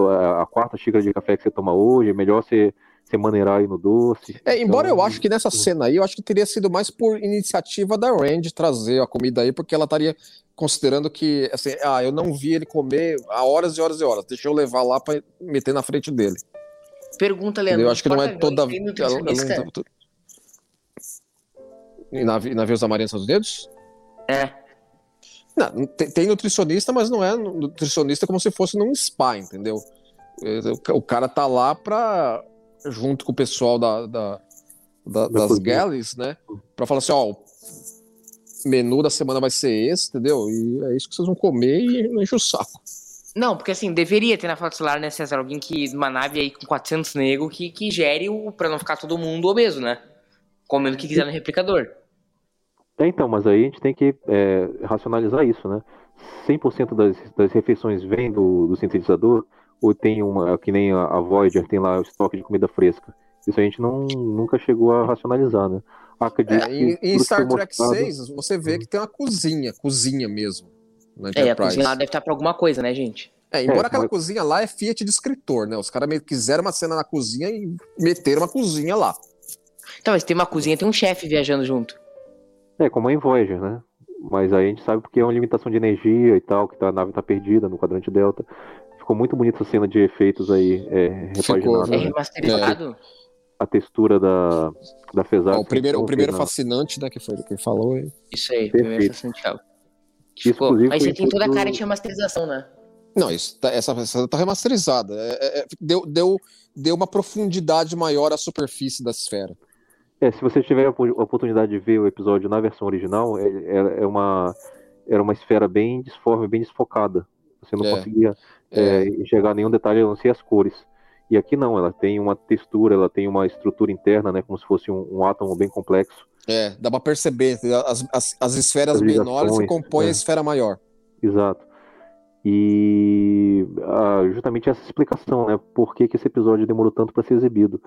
[0.09, 2.73] a, a quarta xícara de café que você toma hoje, é melhor você,
[3.05, 4.39] você maneirar aí no doce.
[4.45, 6.89] É, embora Então, eu acho que nessa cena aí, eu acho que teria sido mais
[6.89, 10.15] por iniciativa da Rand trazer a comida aí, porque ela estaria
[10.55, 14.25] considerando que, assim, ah, eu não vi ele comer há horas e horas e horas,
[14.25, 16.35] deixa eu levar lá pra meter na frente dele.
[17.17, 17.61] Pergunta?
[17.61, 17.85] Leandro.
[17.85, 18.63] Eu acho que não é toda.
[18.63, 18.71] ela-
[19.11, 19.83] ela não
[22.11, 23.69] em navios da Marinha dos Estados Unidos?
[24.27, 24.68] É.
[25.59, 29.77] Não, tem, tem nutricionista, mas não é nutricionista como se fosse num spa, entendeu?
[30.41, 32.41] É, O, ca- o cara tá lá pra,
[32.85, 34.41] junto com o pessoal da, da-
[35.05, 36.37] da- das galleys, né?
[36.75, 37.35] Pra falar assim, ó, o
[38.65, 40.49] menu da semana vai ser esse, entendeu?
[40.49, 42.81] E é isso que vocês vão comer e não enche o saco.
[43.35, 45.37] Não, porque assim, deveria ter na frota estelar, né, César?
[45.37, 48.51] Alguém que, numa nave aí com 400 negros, que, que gere o.
[48.51, 50.01] pra não ficar todo mundo obeso, né?
[50.67, 51.87] Comendo o que quiser no replicador.
[52.99, 55.81] É, então, mas aí a gente tem que é, racionalizar isso, né?
[56.47, 59.45] 100% das, das refeições vem do, do sintetizador,
[59.81, 63.15] ou tem uma, que nem a, a Voyager tem lá o estoque de comida fresca.
[63.47, 65.81] Isso a gente não, nunca chegou a racionalizar, né?
[66.19, 69.71] Acredito É, que em, em Star Trek mostrado- 6, você vê que tem uma cozinha,
[69.81, 70.67] cozinha mesmo.
[71.35, 73.31] É, a cozinha lá deve estar pra alguma coisa, né, gente?
[73.51, 75.77] É, embora É, aquela mas- cozinha lá é Fiat de escritor, né?
[75.77, 79.15] Os caras meio que quiseram uma cena na cozinha e meteram uma cozinha lá.
[80.01, 81.97] Então, mas tem uma cozinha, tem um chefe viajando junto.
[82.79, 83.81] É, como em Voyager, né?
[84.31, 86.89] Mas aí a gente sabe porque é uma limitação de energia e tal, que tá-
[86.89, 88.45] a nave tá perdida no quadrante delta.
[88.97, 91.95] Ficou muito bonita a cena de efeitos aí, é, Ficou, repaginada.
[91.95, 92.03] É né?
[92.05, 92.95] remasterizado?
[93.57, 94.71] A textura da,
[95.13, 95.55] da Fesar.
[95.57, 97.97] Ó, o primeiro, o primeiro fascinante, né, que foi quem falou.
[98.31, 98.71] Isso aí, Perfeito.
[98.71, 99.13] primeiro.
[99.13, 99.27] Isso,
[100.41, 100.73] Ficou.
[100.87, 102.65] Mas você tem toda a cara de remasterização, né?
[103.15, 105.13] Não, isso tá- essa, essa tá remasterizada.
[105.13, 106.37] É- é- é- deu, deu,
[106.75, 109.53] deu uma profundidade maior à superfície da esfera.
[110.21, 113.37] É, se você tiver a opo- a oportunidade de ver o episódio na versão original,
[113.37, 114.53] é, é- é uma,
[115.07, 117.25] era uma esfera bem disforme, bem desfocada.
[117.63, 117.91] Você não É.
[117.95, 118.35] conseguia
[118.71, 120.73] É, é, enxergar nenhum detalhe a não ser as cores.
[121.31, 124.65] E aqui não, ela tem uma textura, ela tem uma estrutura interna, né, como se
[124.65, 126.27] fosse um, um átomo bem complexo.
[126.47, 127.57] é, dá pra perceber.
[127.85, 130.11] As, as, as esferas As menores compõem a é.
[130.11, 130.79] esfera maior.
[131.21, 131.63] Exato.
[132.43, 135.59] E ah, justamente essa explicação, né?
[135.75, 137.81] Por que, que esse episódio demorou tanto para ser exibido?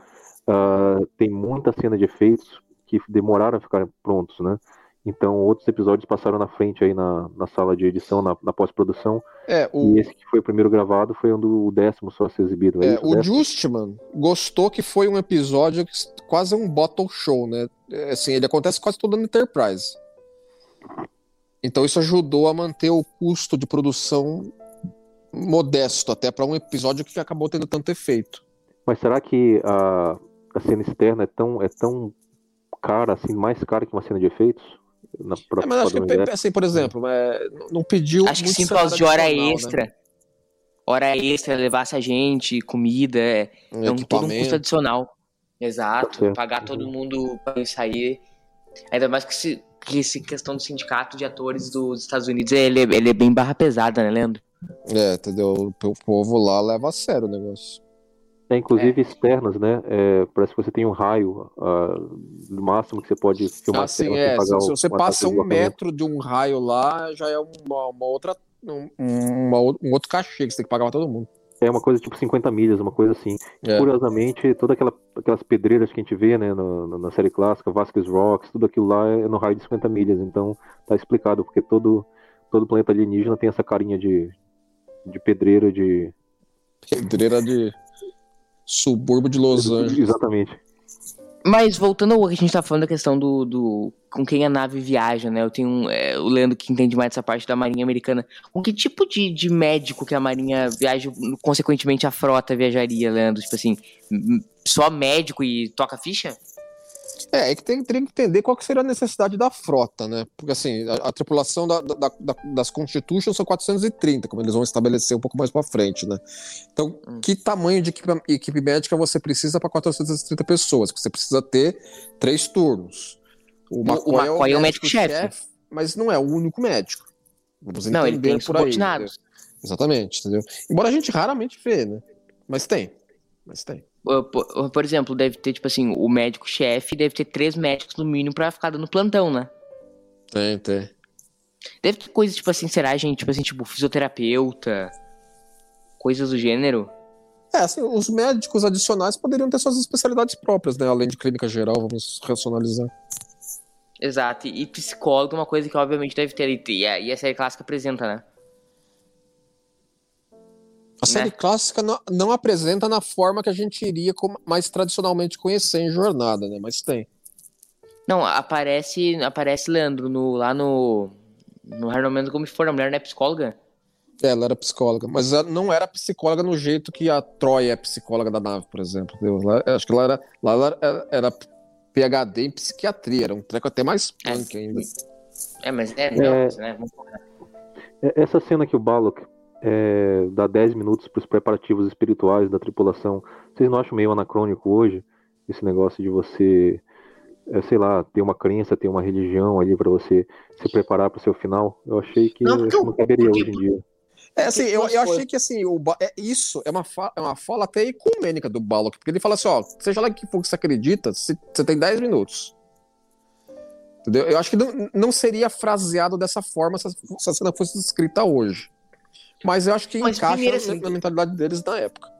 [0.46, 4.58] Ah, tem muita cena de efeitos que demoraram a ficar prontos, né?
[5.04, 9.22] Então outros episódios passaram na frente aí na, na sala de edição, na, na pós-produção.
[9.48, 12.26] É, o, E esse que foi o primeiro gravado foi um do o décimo só
[12.26, 12.82] a ser exibido.
[12.84, 13.04] é, isso?
[13.04, 13.36] o Décimo?
[13.36, 15.92] Justman gostou que foi um episódio que
[16.28, 17.68] quase um bottle show, né?
[17.90, 19.96] É, Assim, ele acontece quase todo no Enterprise.
[21.62, 24.52] Então isso ajudou a manter o custo de produção
[25.32, 28.44] modesto, até para um episódio que acabou tendo tanto efeito.
[28.86, 30.18] Mas será que a,
[30.54, 32.12] a cena externa é tão, é tão
[32.82, 34.62] cara, assim, mais cara que uma cena de efeitos?
[35.18, 38.26] Na É, própria mas acho que, padrão assim, por exemplo, é, não- pediu.
[38.28, 39.52] Acho que sim, por causa de hora né?
[39.52, 39.92] extra.
[40.86, 45.16] Hora extra, levasse a gente, comida, é, Um é um, todo um custo adicional.
[45.60, 48.20] Exato, Tá pagar todo mundo pra sair.
[48.90, 52.80] Ainda mais que esse, que esse questão do sindicato de atores dos Estados Unidos, ele,
[52.80, 54.42] é- ele é bem barra pesada, né, Leandro?
[54.88, 55.72] É, entendeu?
[55.84, 57.80] O povo lá leva a sério o negócio.
[58.54, 59.82] É, inclusive externas, né?
[59.86, 61.94] É, parece que você tem um raio ah,
[62.50, 63.82] no máximo que você pode filmar.
[63.82, 67.38] a Assim, é, se, se você passa um metro de um raio lá, já é
[67.38, 68.36] uma, uma outra.
[68.64, 71.26] Um, uma um outro cachê que você tem que pagar pra todo mundo.
[71.60, 73.36] É uma coisa tipo 50 milhas, uma coisa assim.
[73.66, 73.78] É.
[73.78, 78.06] Curiosamente, todas aquela, aquelas pedreiras que a gente vê, né, no- na série clássica, Vasquez
[78.08, 80.18] Rocks, tudo aquilo lá é no raio de 50 milhas.
[80.18, 82.04] Então, tá explicado, porque todo,
[82.50, 84.28] todo planeta alienígena tem essa carinha de,
[85.06, 86.12] de pedreira, de.
[86.90, 87.72] Pedreira de
[88.64, 90.08] subúrbio de Los Angeles.
[90.08, 90.52] Exatamente.
[91.44, 94.48] Mas voltando ao que a gente tá falando da questão do, do com quem a
[94.48, 95.42] nave viaja, né?
[95.42, 98.24] Eu tenho um, é, o Leandro que entende mais dessa parte da Marinha Americana.
[98.52, 103.42] Com que tipo de, de médico que a Marinha viaja, consequentemente a frota viajaria, Leandro?
[103.42, 103.76] Tipo assim,
[104.64, 106.36] só médico e toca ficha?
[107.32, 110.26] É, é que tem, teria que entender qual que seria a necessidade da frota, né?
[110.36, 114.62] Porque assim, a, a tripulação da, da, da, das Constitution são 430, como eles vão
[114.62, 116.18] estabelecer um pouco mais para frente, né?
[116.72, 117.20] Então, hum.
[117.20, 120.90] que tamanho de equipe, equipe médica você precisa para 430 pessoas?
[120.94, 121.78] Você precisa ter
[122.18, 123.18] três turnos.
[123.70, 125.14] O McCoy, o McCoy é o médico-chefe.
[125.14, 127.10] Médico mas não é o único médico.
[127.60, 128.72] Vamos não, ele tem por aí.
[129.64, 130.42] Exatamente, entendeu?
[130.68, 132.02] Embora a gente raramente vê, né?
[132.46, 132.92] Mas tem.
[133.46, 133.84] Mas tem.
[134.04, 138.34] Por, por exemplo, deve ter, tipo assim, o médico-chefe deve ter três médicos no mínimo
[138.34, 139.48] pra ficar dando plantão, né?
[140.30, 140.90] Tem, tem.
[141.80, 143.18] Deve ter coisas, tipo assim, será, gente?
[143.18, 144.90] Tipo assim, tipo, fisioterapeuta,
[145.98, 146.90] coisas do gênero.
[147.54, 150.88] É, assim, os médicos adicionais poderiam ter suas especialidades próprias, né?
[150.88, 152.88] Além de clínica geral, vamos racionalizar.
[154.00, 157.36] Exato, e psicólogo é uma coisa que obviamente deve ter, e a, e a série
[157.36, 158.24] clássica apresenta, né?
[161.02, 161.36] A série né?
[161.36, 164.14] clássica não, não, apresenta na forma que a gente iria
[164.46, 166.60] mais tradicionalmente conhecer em jornada, né?
[166.62, 167.08] Mas tem.
[168.08, 171.10] Não, aparece, aparece Leandro no, lá no.
[171.64, 173.56] No Menos como se for, a mulher não é psicóloga?
[174.22, 177.76] É, ela era psicóloga, mas ela não era psicóloga no jeito que a Troy é
[177.76, 179.18] psicóloga da nave, por exemplo.
[179.20, 181.30] Ela, acho que ela era, lá ela era, era
[181.92, 184.32] PhD em psiquiatria, era um treco até mais é.
[184.32, 184.80] punk é, ainda.
[185.62, 186.78] É, mas é, não, é, né?
[188.02, 189.22] É, essa cena que o Balok
[189.62, 193.22] é, dá 10 minutos para os preparativos espirituais da tripulação.
[193.54, 195.04] Vocês não acham meio anacrônico hoje
[195.48, 196.80] esse negócio de você,
[197.48, 200.26] é, sei lá, ter uma crença, ter uma religião ali para você
[200.60, 201.80] se preparar para o seu final?
[201.86, 203.84] Eu achei que não, não caberia porque, hoje em dia.
[204.34, 207.36] É assim, eu, eu achei que assim, o, é, isso é uma, fa, é uma
[207.36, 210.48] fala até ecumênica do Balok, porque ele fala assim, ó, seja lá que for que
[210.48, 212.56] você acredita, você, você tem 10 minutos.
[214.00, 214.28] Entendeu?
[214.28, 218.24] Eu acho que não, não seria fraseado dessa forma se, se a cena fosse escrita
[218.24, 218.72] hoje.
[219.44, 222.10] Mas eu acho que Mas encaixa primeiro, assim, na, mentalidade deles da época.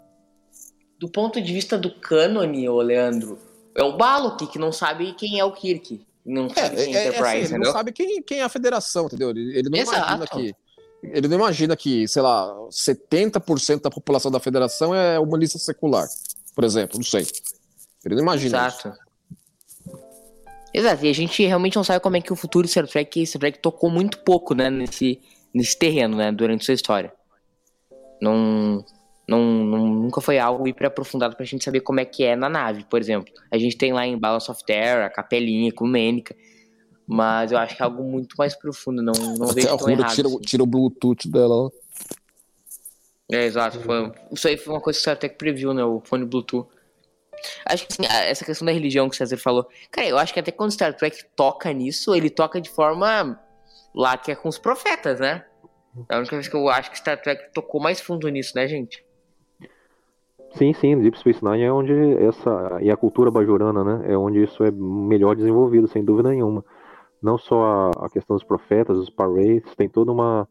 [0.98, 3.38] Do ponto de vista do cânone, ô Leandro,
[3.74, 6.04] é o Balok que não sabe quem é o Kirk.
[6.24, 8.42] Não é, sabe quem é, é, é Enterprise, assim, Ele não sabe quem, quem é
[8.42, 9.30] a federação, entendeu?
[9.30, 9.98] Ele, ele não Exato.
[9.98, 10.54] imagina que.
[11.02, 16.06] Ele não imagina que, sei lá, 70% da população da federação é humanista secular,
[16.54, 17.26] por exemplo, não sei.
[18.04, 18.88] Ele não imagina Exato.
[18.88, 19.12] Isso.
[20.74, 23.40] Exato, e a gente realmente não sabe como é que o futuro Star Trek, Star
[23.40, 25.20] Trek tocou muito pouco, né, nesse,
[25.54, 27.12] nesse terreno, né, durante sua história.
[28.20, 28.84] Não,
[29.28, 32.48] não, não nunca foi algo hiper aprofundado pra gente saber como é que é na
[32.48, 33.32] nave, por exemplo.
[33.50, 36.34] A gente tem lá em Balance of Terror, a capelinha ecumênica,
[37.06, 40.14] mas eu acho que é algo muito mais profundo, não, não Até vejo tão errado.
[40.14, 40.40] Tira, assim.
[40.40, 41.70] tira o Bluetooth dela.
[43.30, 43.80] É, exato.
[43.80, 46.68] Foi, isso aí foi uma coisa que você até que previu, né, o fone Bluetooth.
[47.64, 50.38] Acho que assim, essa questão da religião que o César falou, cara, eu acho que
[50.38, 53.40] até quando Star Trek toca nisso, ele toca de forma
[53.94, 55.44] lá que é com os profetas, né?
[56.09, 58.66] É a única vez que eu acho que Star Trek tocou mais fundo nisso, né,
[58.66, 59.05] gente?
[60.55, 62.78] Sim, sim, Deep Space Nine é onde essa.
[62.81, 64.12] E a cultura bajorana, né?
[64.12, 66.64] É onde isso é melhor desenvolvido, sem dúvida nenhuma.
[67.22, 70.48] Não só a, a questão dos profetas, os parades, tem toda uma.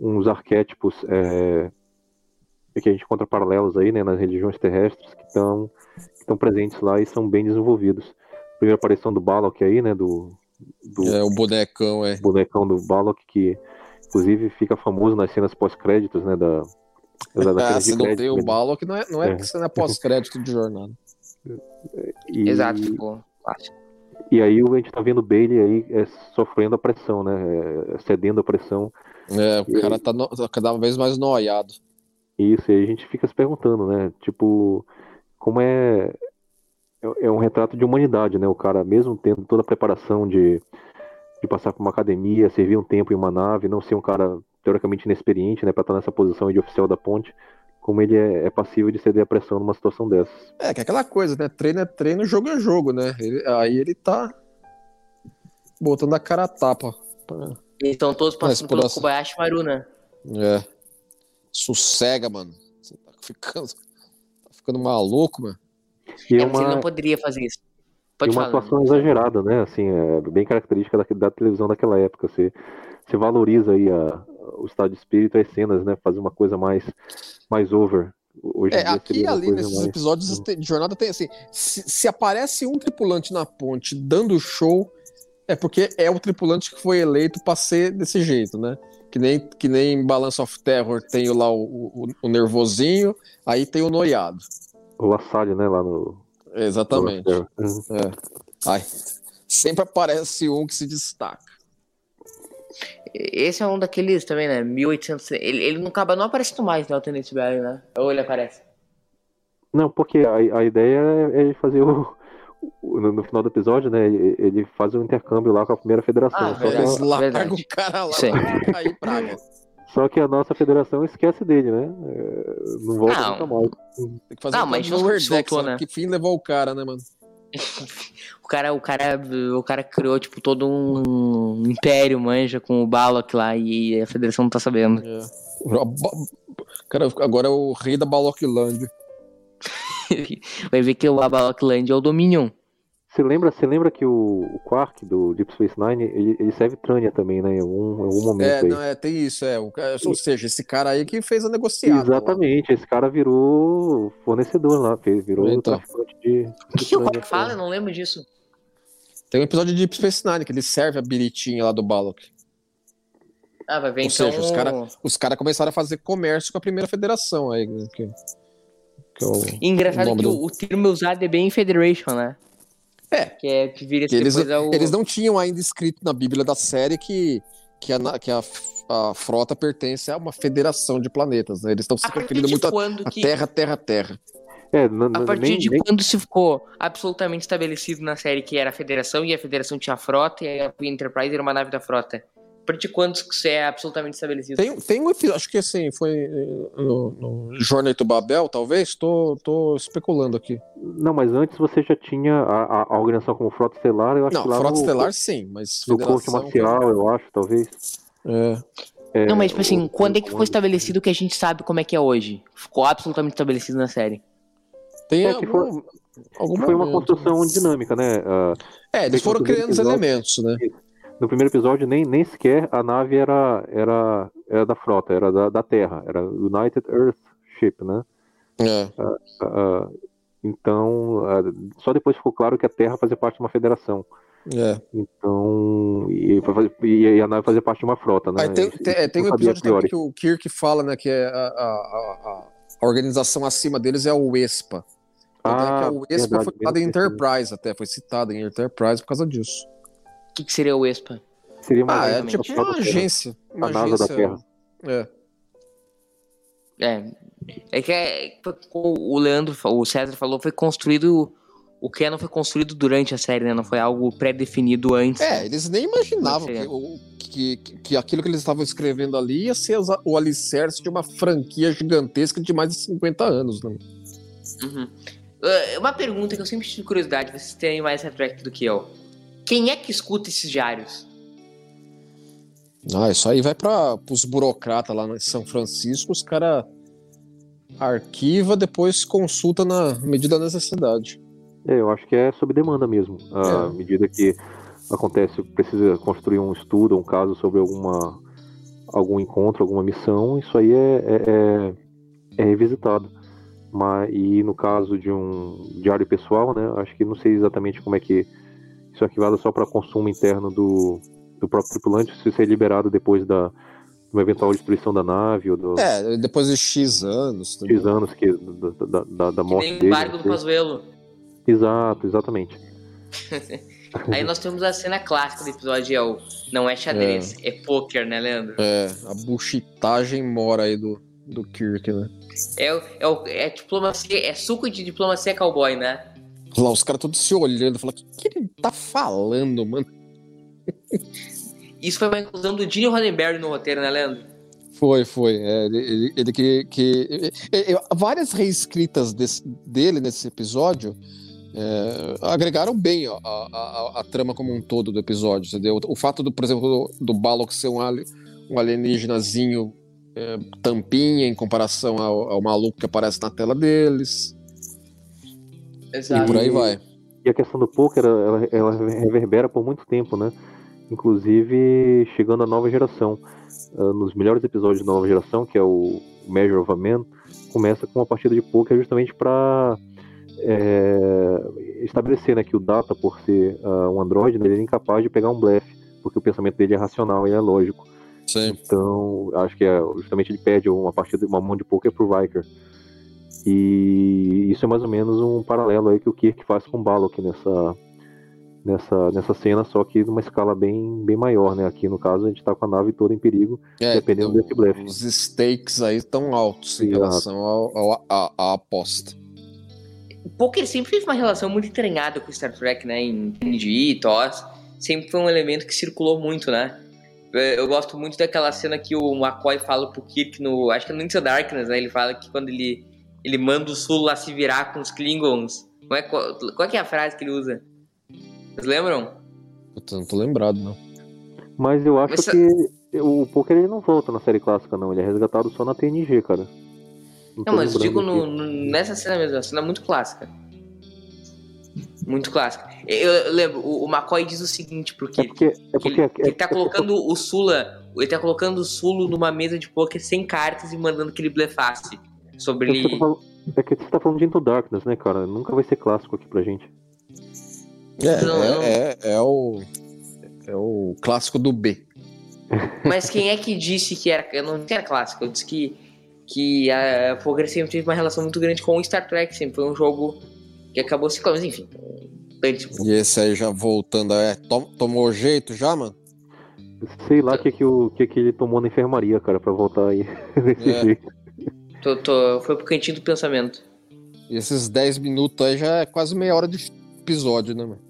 [0.00, 1.70] uns arquétipos é,
[2.80, 5.70] que a gente encontra paralelos aí, né, nas religiões terrestres que estão
[6.26, 8.14] que presentes lá e são bem desenvolvidos.
[8.58, 10.32] Primeira aparição do Balok aí, né, do,
[10.82, 12.16] do é o bonecão, é.
[12.20, 13.58] Bonecão do Balok que
[14.06, 16.62] inclusive fica famoso nas cenas pós-créditos, né, da,
[17.34, 19.38] da ah, se não tem o Balok, não é, não é, é.
[19.38, 20.92] cena pós-crédito de jornada.
[22.28, 22.48] E...
[22.48, 23.72] Exato, ficou fácil.
[24.30, 27.34] E aí a gente tá vendo o Bailey aí é, sofrendo a pressão, né?
[27.94, 28.92] É, cedendo a pressão.
[29.30, 31.72] É, o cara tá, no, tá cada vez mais noiado.
[32.38, 34.12] Isso, e aí a gente fica se perguntando, né?
[34.20, 34.84] Tipo,
[35.38, 36.12] como é.
[37.04, 38.48] É, é um retrato de humanidade, né?
[38.48, 40.60] O cara, mesmo tendo toda a preparação de,
[41.42, 44.38] de passar por uma academia, servir um tempo em uma nave, não ser um cara
[44.62, 45.72] teoricamente inexperiente, né?
[45.72, 47.34] Pra estar nessa posição de oficial da ponte,
[47.80, 50.54] como ele é, é passível de ceder a pressão numa situação dessas.
[50.58, 51.48] É, que é aquela coisa, né?
[51.48, 53.14] Treino é treino, jogo é jogo, né?
[53.20, 54.32] Ele, aí ele tá
[55.78, 56.94] botando a cara a tapa.
[57.26, 57.36] Pra...
[57.80, 59.86] Eles estão todos passando pelo Kobayashi Maru, né?
[60.26, 60.64] É.
[61.52, 62.52] Sossega, mano.
[62.80, 63.68] Você tá ficando,
[64.44, 65.58] tá ficando maluco, mano.
[66.30, 66.62] E é, uma...
[66.62, 67.58] ele não poderia fazer isso.
[68.16, 69.62] Pode e uma falar, situação exagerada, né?
[69.62, 72.28] Assim, é bem característica da, da televisão daquela época.
[72.28, 72.52] Você,
[73.04, 74.22] você valoriza aí a,
[74.58, 75.96] o estado de espírito, as cenas, né?
[76.02, 76.84] Fazer uma coisa mais,
[77.50, 78.12] mais over.
[78.42, 79.88] Hoje é, aqui e ali nesses mais...
[79.88, 84.92] episódios de jornada tem assim: se, se, aparece um tripulante na ponte dando show,
[85.46, 88.76] é porque é o tripulante que foi eleito para ser desse jeito, né?
[89.10, 93.14] Que nem, que nem Balance of Terror tem lá o, o, o nervosinho,
[93.46, 94.38] aí tem o noiado.
[94.98, 95.68] O Lassalle, né?
[95.68, 96.16] Lá no.
[96.54, 97.28] Exatamente.
[97.28, 97.48] No
[97.96, 98.10] é.
[98.66, 98.82] Ai,
[99.48, 101.54] sempre aparece um que se destaca.
[103.14, 104.62] Esse é um daqueles também, né?
[104.62, 105.30] 1800.
[105.32, 107.82] Ele, ele não acaba não aparecendo mais no Alternate BR, né?
[107.96, 108.62] Ou ele aparece?
[109.72, 111.00] Não, porque a, a ideia
[111.32, 112.16] é fazer o,
[112.82, 116.02] no, no final do episódio, né, ele ele faz um intercâmbio lá com a primeira
[116.02, 116.38] federação.
[116.38, 116.82] Ah, só, que, verdade.
[116.82, 117.62] Eles largam verdade.
[117.62, 118.30] o cara lá Sim.
[118.30, 119.36] vai cair praga.
[119.94, 121.84] Só que a nossa federação esquece dele, né?
[121.84, 123.30] É, não volta Não.
[123.30, 123.70] nunca mais.
[124.28, 125.78] Tem que fazer Não, um mas não lower se decks, voltou, né?
[125.78, 127.00] Que fim levou o cara, né, mano?
[128.42, 129.18] O cara, o cara,
[129.58, 134.44] o cara criou, tipo, todo um império, manja, com o Balok lá e a federação
[134.44, 135.02] não tá sabendo.
[135.02, 135.20] É.
[136.90, 138.90] Cara, agora é o rei da Baloclândia.
[140.70, 142.50] Vai ver que o Balokland é o Dominion.
[143.14, 146.74] Você lembra, você lembra que o, o Quark do Deep Space Nine, ele, ele serve
[146.76, 147.54] Trânia também, né?
[147.56, 148.68] Em algum, algum momento É, aí.
[148.68, 149.56] não, é, tem isso, é.
[149.56, 152.00] O cara- ou seja, esse cara aí que fez a negociada.
[152.02, 155.78] Exatamente, esse cara virou fornecedor lá, fez- virou Então.
[155.78, 156.40] traficante de.
[156.72, 157.52] O que, que o cara fala?
[157.52, 158.18] Eu não lembro disso.
[158.18, 158.24] lá.
[159.30, 162.32] Tem um episódio de Deep Space Nine que ele serve a biritinha lá do Balok.
[163.68, 164.26] Ah, vai ver Ou então.
[164.32, 167.66] seja, os cara- Os caras começaram a fazer comércio com a primeira federação aí.
[167.66, 168.08] né, Que,
[169.16, 172.36] que é o- Engraçado o que do- o, o termo usado é bem Federation, né?
[173.14, 173.26] É.
[173.26, 174.72] Que é que vira que eles, ao...
[174.74, 177.42] eles não tinham ainda escrito na Bíblia da série que,
[177.80, 178.42] que, a, que a,
[178.88, 181.62] a frota pertence a uma federação de planetas.
[181.62, 181.72] Né?
[181.72, 183.20] Eles estão se referindo muito a, quando a que...
[183.20, 184.20] Terra, Terra, Terra.
[184.72, 188.58] É, n- A partir nem, de nem- quando se ficou absolutamente estabelecido na série que
[188.58, 191.70] era a Federação e a Federação tinha a frota e a Enterprise era uma nave
[191.70, 192.24] da frota?
[192.64, 194.56] A partir de quando que isso é absolutamente estabelecido?
[194.56, 198.94] Tem, tem um episódio, acho que assim, foi eh, no, no Jornal to Babel, talvez,
[198.94, 200.58] tô, tô especulando aqui.
[200.74, 204.34] Não, mas antes você já tinha a, a, a organização como Frota Estelar, eu acho
[204.34, 206.30] Não, que lá Frota no, Estelar sim, mas no Corte.
[206.30, 207.68] Marcial, eu acho, talvez.
[208.24, 208.58] É.
[209.12, 211.36] É, Não, mas tipo assim, o- quando é que o- foi estabelecido que a gente
[211.36, 212.42] sabe como é que é hoje?
[212.54, 214.22] Ficou absolutamente estabelecido na série.
[215.10, 215.82] Tem É, algum,
[216.38, 216.92] algum Foi uma momento.
[217.06, 218.22] construção dinâmica, né?
[218.24, 218.54] Ah,
[218.90, 220.56] É, eles foram criando os elementos, né?
[221.20, 225.48] No primeiro episódio, nem, nem sequer a nave era, era, era da frota, era da,
[225.48, 227.18] da Terra, era United Earth
[227.58, 228.02] Ship, né?
[228.60, 228.88] É.
[229.42, 229.88] Ah,
[230.42, 231.42] então, ah,
[231.78, 234.04] só depois ficou claro que a Terra fazia parte de uma federação.
[234.54, 234.78] É.
[234.92, 236.42] Então, e,
[236.82, 238.42] e a nave fazia parte de uma frota, né?
[238.42, 241.08] Aí tem, tem, é, tem um a episódio também que o Kirk fala, né, que
[241.08, 242.48] é a, a, a-
[242.82, 244.84] a organização acima deles é o ESPA.
[245.42, 247.14] Tanto é Ah, que o ESPA verdade, foi citado em esquecido.
[247.14, 249.66] Enterprise até, foi citado em Enterprise por causa disso.
[250.34, 251.22] O que, que seria o ESPA?
[251.62, 253.36] Seria uma Ah, é tipo uma agência.
[253.54, 254.16] Uma A NASA da agência.
[254.16, 254.44] Terra.
[254.82, 255.08] É.
[256.80, 257.04] É.
[257.70, 258.38] É que é,
[258.72, 261.32] o Leandro, o César falou, foi construído.
[261.80, 263.52] O que não foi construído durante a série, né?
[263.54, 265.20] Não foi algo pré-definido antes.
[265.20, 269.54] É, eles nem imaginavam que, o- que, que, aquilo que eles estavam escrevendo ali ia
[269.54, 273.76] ser o alicerce de uma franquia gigantesca de mais de 50 anos, né?
[274.62, 274.88] Uhum.
[275.42, 278.88] Ah, Uma pergunta que eu sempre tive curiosidade, vocês têm mais retract do que eu.
[279.46, 281.06] Quem é que escuta esses diários?
[282.94, 286.64] Ah, isso aí vai para os burocratas lá em São Francisco, os caras
[287.78, 291.20] arquiva, depois consulta na medida da necessidade.
[291.66, 293.16] É, eu acho que é sob demanda mesmo.
[293.32, 293.76] À É.
[293.76, 294.34] medida que
[294.90, 298.22] acontece, precisa construir um estudo, um caso sobre alguma
[298.92, 301.74] algum encontro, alguma missão, isso aí é, é, é-
[302.42, 303.10] é revisitado.
[303.72, 307.96] Mas, e no caso de um diário pessoal, né, acho que não sei exatamente como
[307.96, 308.24] é que
[308.94, 311.00] isso é arquivado só para consumo interno do,
[311.40, 315.50] do próprio tripulante, se isso é liberado depois da de uma eventual destruição da nave
[315.50, 317.54] ou do É, depois de X anos.
[317.54, 317.96] X entendeu?
[317.96, 319.86] anos que, da, da, da, da Que morte nem dele.
[319.88, 320.30] embargo do sei.
[320.30, 320.82] Pazuello.
[321.46, 322.56] Exato, exatamente.
[324.10, 326.18] Aí nós temos a cena clássica do episódio, é o
[326.52, 328.54] não é xadrez, é, poker, né, Leandro?
[328.58, 332.08] É, a buchitagem mora aí do, do Kirk, né?
[332.58, 332.66] É,
[333.00, 336.12] é, o- é diplomacia, é suco de diplomacia cowboy, né?
[336.56, 339.86] Lá, os caras todos se olhando, falando, o que, que ele tá falando, mano?
[341.80, 344.24] Isso foi uma inclusão do Gene Roddenberry no roteiro, né, Leandro?
[344.74, 345.36] Foi, foi.
[345.36, 346.64] É, ele, ele, que.
[346.64, 350.96] que é, é, várias reescritas desse- dele nesse episódio
[351.54, 355.78] é, agregaram bem ó, a, a- a trama como um todo do episódio, entendeu?
[355.86, 358.04] O fato, do, por exemplo, do, do Balok ser um, ali-
[358.50, 359.72] um alienígenazinho
[360.16, 364.34] é, tampinha em comparação ao, ao maluco que aparece na tela deles.
[365.94, 366.78] E por aí vai.
[367.24, 370.32] E a questão do poker, ela, ela reverbera por muito tempo, né?
[370.90, 373.18] Inclusive chegando à nova geração.
[373.76, 377.04] Ah, nos melhores episódios da nova geração, que é o Measure of a Man,
[377.52, 379.76] começa com uma partida de poker justamente para
[381.82, 385.08] estabelecer né, que o Data, por ser ah, um androide, né, ele é incapaz de
[385.08, 387.86] pegar um blefe, porque o pensamento dele é racional e é lógico.
[388.26, 388.58] Sim.
[388.62, 392.44] Então, acho que é, justamente ele pede uma partida, uma mão de poker pro Riker.
[393.46, 396.82] E isso é mais ou menos um paralelo aí que o Kirk faz com o
[396.82, 397.76] Balok nessa,
[398.64, 401.66] nessa, nessa cena, só que numa escala bem, bem maior, né?
[401.66, 404.40] Aqui no caso a gente tá com a nave toda em perigo, É, dependendo então,
[404.42, 404.82] desse blefe.
[404.84, 409.12] Os stakes aí estão altos em relação ao, ao- à- à aposta.
[410.24, 413.02] o poker sempre fez uma relação muito entranhada com Star Trek, né?
[413.02, 414.42] Em TNG e TOS.
[414.80, 416.80] Sempre foi um elemento que circulou muito, né?
[417.32, 420.70] Eu, gosto muito daquela cena que o McCoy fala pro Kirk no.
[420.70, 421.78] Acho que é no Into Darkness, né?
[421.78, 422.84] Ele fala que quando ele,
[423.24, 425.68] ele manda o Sul lá se virar com os Klingons.
[425.88, 427.62] Qual é, qual, qual é a frase que ele usa?
[428.54, 429.16] Vocês lembram?
[429.74, 430.76] Puta, não tô lembrado, não.
[431.58, 434.92] Mas eu acho Essa- que o Poker ele não volta na série clássica, não.
[434.92, 436.46] Ele é resgatado só na TNG, cara.
[437.36, 440.28] tô Não, mas eu digo no- no- nessa cena mesmo, a cena muito clássica.
[442.06, 442.68] Muito clássica.
[442.86, 445.44] Eu, eu lembro, o, o McCoy diz o seguinte pro É porque.
[445.46, 447.82] É que porque ele, que ele é- tá é- colocando o Sula.
[447.96, 451.30] Ele tá colocando o Sulo numa mesa de poker sem cartas e mandando que ele
[451.30, 451.98] blefasse.
[452.38, 452.98] Sobre é que você tá ele.
[452.98, 453.18] falando-
[453.56, 455.26] é que você tá falando de Into Darkness, né, cara?
[455.26, 456.64] Nunca vai ser clássico aqui pra gente.
[458.02, 458.62] É, Não, não.
[458.62, 459.60] é, é, é o.
[460.46, 461.84] É o clássico do B.
[462.84, 464.26] Mas quem é que disse que era.
[464.32, 465.76] Eu não disse que era clássico, eu disse que.
[466.26, 469.70] Que a Poker sempre teve uma relação muito grande com o Star Trek, sempre foi
[469.70, 470.22] um jogo
[470.72, 471.20] que acabou se.
[471.22, 471.68] Mas enfim.
[472.84, 475.94] E esse aí já voltando, é, tom- tomou jeito já, mano?
[477.08, 479.88] Sei lá o que, que, o que, que ele tomou na enfermaria, cara, pra voltar
[479.88, 480.02] aí
[480.44, 480.82] desse É.
[480.82, 481.08] jeito.
[481.84, 483.62] Tô, tô, foi pro cantinho do pensamento.
[484.30, 487.80] E esses 10 minutos aí já é quase meia hora de episódio, né, mano?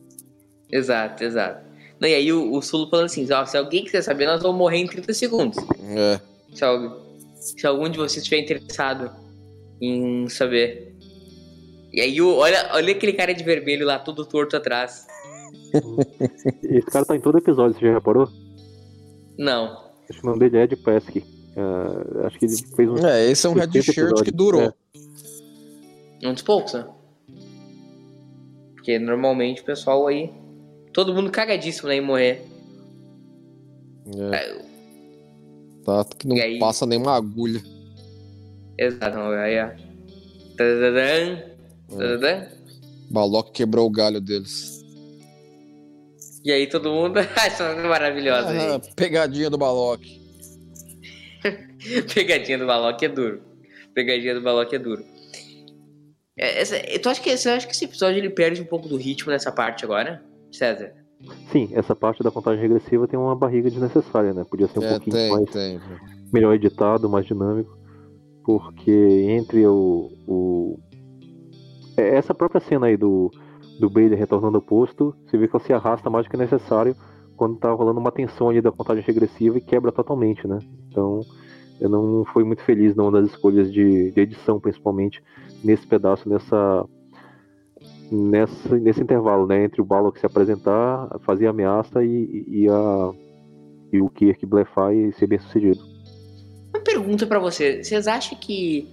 [0.70, 1.64] Exato, exato.
[2.00, 4.58] Não, e aí o, o Sulo falando assim: ó, se alguém quiser saber, nós vamos
[4.58, 5.56] morrer em 30 segundos.
[5.96, 6.20] É.
[6.52, 7.00] Se, al-
[7.34, 9.10] se algum de vocês estiver interessado
[9.80, 10.92] em saber.
[11.92, 15.06] E aí, olha, olha aquele cara de vermelho lá, todo torto atrás.
[16.64, 18.28] Esse cara tá em todo episódio, você já reparou?
[19.38, 19.84] Não.
[20.10, 21.24] Acho que o nome dele é Ed Pesky.
[21.56, 23.06] É, acho que ele fez um.
[23.06, 24.62] É, esse é um red 80 shirt que durou.
[24.62, 24.72] é.
[26.26, 26.86] Um dos poucos, né?
[28.74, 30.30] Porque normalmente o pessoal aí.
[30.92, 31.96] Todo mundo cagadíssimo, né?
[31.96, 32.44] Em morrer.
[34.32, 34.36] É.
[34.36, 34.64] É,
[35.84, 36.58] Tá, que não aí?
[36.58, 37.62] passa nenhuma agulha.
[38.78, 39.68] Exato, aí, ó.
[40.56, 41.42] Tadadã,
[41.90, 42.46] tadadã.
[43.10, 44.82] Balok quebrou o galho deles.
[46.42, 47.18] E aí todo mundo.
[47.36, 48.80] Essa é maravilhosa Ah, aí.
[48.96, 50.20] pegadinha do Balok.
[52.14, 53.42] Pegadinha do Balok é duro.
[53.94, 55.04] Pegadinha do Balok é duro.
[56.36, 58.96] É, essa, tu acha que, você acha que esse episódio ele perde um pouco do
[58.96, 60.92] ritmo nessa parte agora, César?
[61.52, 64.44] Sim, essa parte da contagem regressiva tem uma barriga desnecessária, né?
[64.44, 65.80] Podia ser um É, pouquinho tem, mais tem.
[66.32, 67.78] melhor editado, mais dinâmico.
[68.44, 68.90] Porque
[69.30, 70.10] entre o.
[70.26, 70.78] o-
[71.96, 73.30] é, Essa própria cena aí do,
[73.80, 76.94] do Bailey retornando ao posto, você vê que ela se arrasta mais do que necessário
[77.36, 80.58] quando tá rolando uma tensão ali da contagem regressiva e quebra totalmente, né?
[80.88, 81.20] Então
[81.80, 85.22] eu não fui muito feliz numa das escolhas de, de edição, principalmente
[85.62, 86.86] nesse pedaço, nessa,
[88.10, 89.64] nessa, nesse intervalo, né?
[89.64, 93.12] Entre o Balog se apresentar, fazer ameaça e, e, a,
[93.92, 95.80] e o Kirk blefar e ser bem sucedido.
[96.74, 97.82] Uma pergunta pra você.
[97.82, 98.88] Vocês acham que,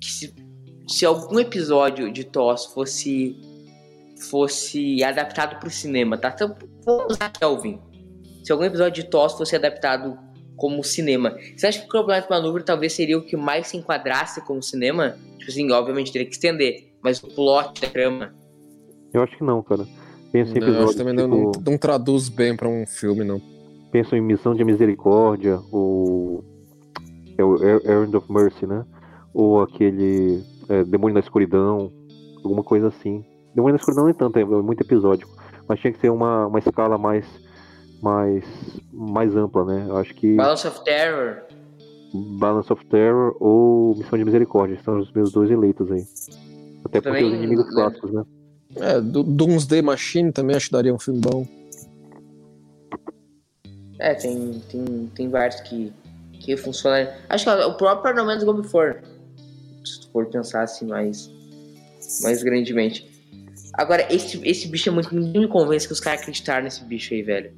[0.00, 0.34] que se,
[0.86, 3.51] se algum episódio de TOS fosse
[4.30, 6.30] fosse adaptado pro cinema, tá?
[6.34, 6.54] Então,
[6.84, 7.80] vamos usar Kelvin.
[8.44, 10.18] Se algum episódio de TOS fosse adaptado
[10.56, 14.40] como cinema, você acha que o Campeonato Manubra talvez seria o que mais se enquadrasse
[14.44, 15.16] como cinema?
[15.38, 18.34] Tipo assim, obviamente teria que estender, mas o plot da trama.
[19.12, 19.86] Eu acho que não, cara.
[20.32, 22.68] Penso em Não, eu episódios acho que também não, tipo, não, não traduz bem pra
[22.68, 23.40] um filme, não.
[23.90, 26.42] penso em Missão de Misericórdia, ou
[27.36, 28.84] é o Er- Errand of Mercy, né?
[29.34, 31.92] Ou aquele é, Demônio na Escuridão,
[32.42, 33.24] alguma coisa assim.
[33.54, 35.30] Demônio na Escuridão nem tanto, é muito episódico,
[35.68, 37.26] mas tinha que ser uma, uma escala mais
[38.02, 38.44] mais
[38.92, 39.86] mais ampla, né?
[39.88, 41.42] Eu acho que Balance of Terror.
[42.14, 46.04] Balance of Terror ou Missão de Misericórdia são os meus dois eleitos aí.
[46.84, 48.24] Até porque Também, os inimigos clássicos, né?
[48.76, 51.46] É, do Doomsday Machine também acho que daria um filme bom.
[53.98, 55.92] É, tem, tem, tem vários que,
[56.40, 57.08] que funcionam.
[57.28, 58.96] Acho que o próprio Ornamentos Go Before.
[59.84, 61.30] Se tu for pensar assim mais,
[62.22, 63.11] mais grandemente.
[63.74, 65.14] Agora, esse, esse bicho é muito.
[65.14, 67.52] Ninguém me convence que os caras acreditaram nesse bicho aí, velho.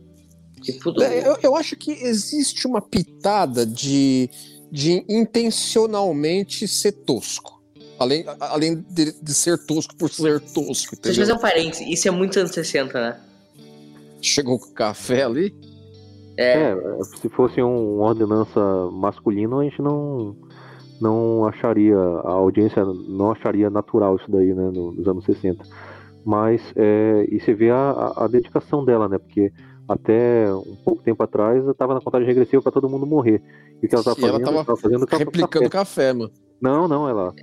[0.62, 4.30] Tipo, do- É, Eu, eu acho que existe uma pitada de,
[4.70, 7.62] de intencionalmente ser tosco.
[7.98, 11.36] Além, a- além de, de ser tosco por ser tosco, Deixa eu fazer entendeu?
[11.36, 11.86] um parênteses.
[11.88, 13.20] Isso é muito anos 60, né?
[14.22, 15.54] Chegou com café ali.
[16.36, 16.70] É.
[16.72, 16.76] É,
[17.20, 18.60] se fosse um ordenança
[18.92, 20.36] masculino, a gente não
[21.00, 25.62] não acharia, a audiência não acharia natural isso daí, né, no- nos anos 60.
[26.24, 29.52] Mas, é, e você vê a, a- dedicação dela, né, porque
[29.86, 33.42] até um pouco tempo atrás ela estava na contagem regressiva para todo mundo morrer.
[33.82, 34.44] E o que ela estava E ela fazendo?
[34.44, 35.24] tava Ela tava fazendo café.
[35.24, 36.32] replicando café, mano.
[36.60, 37.34] Não, não, ela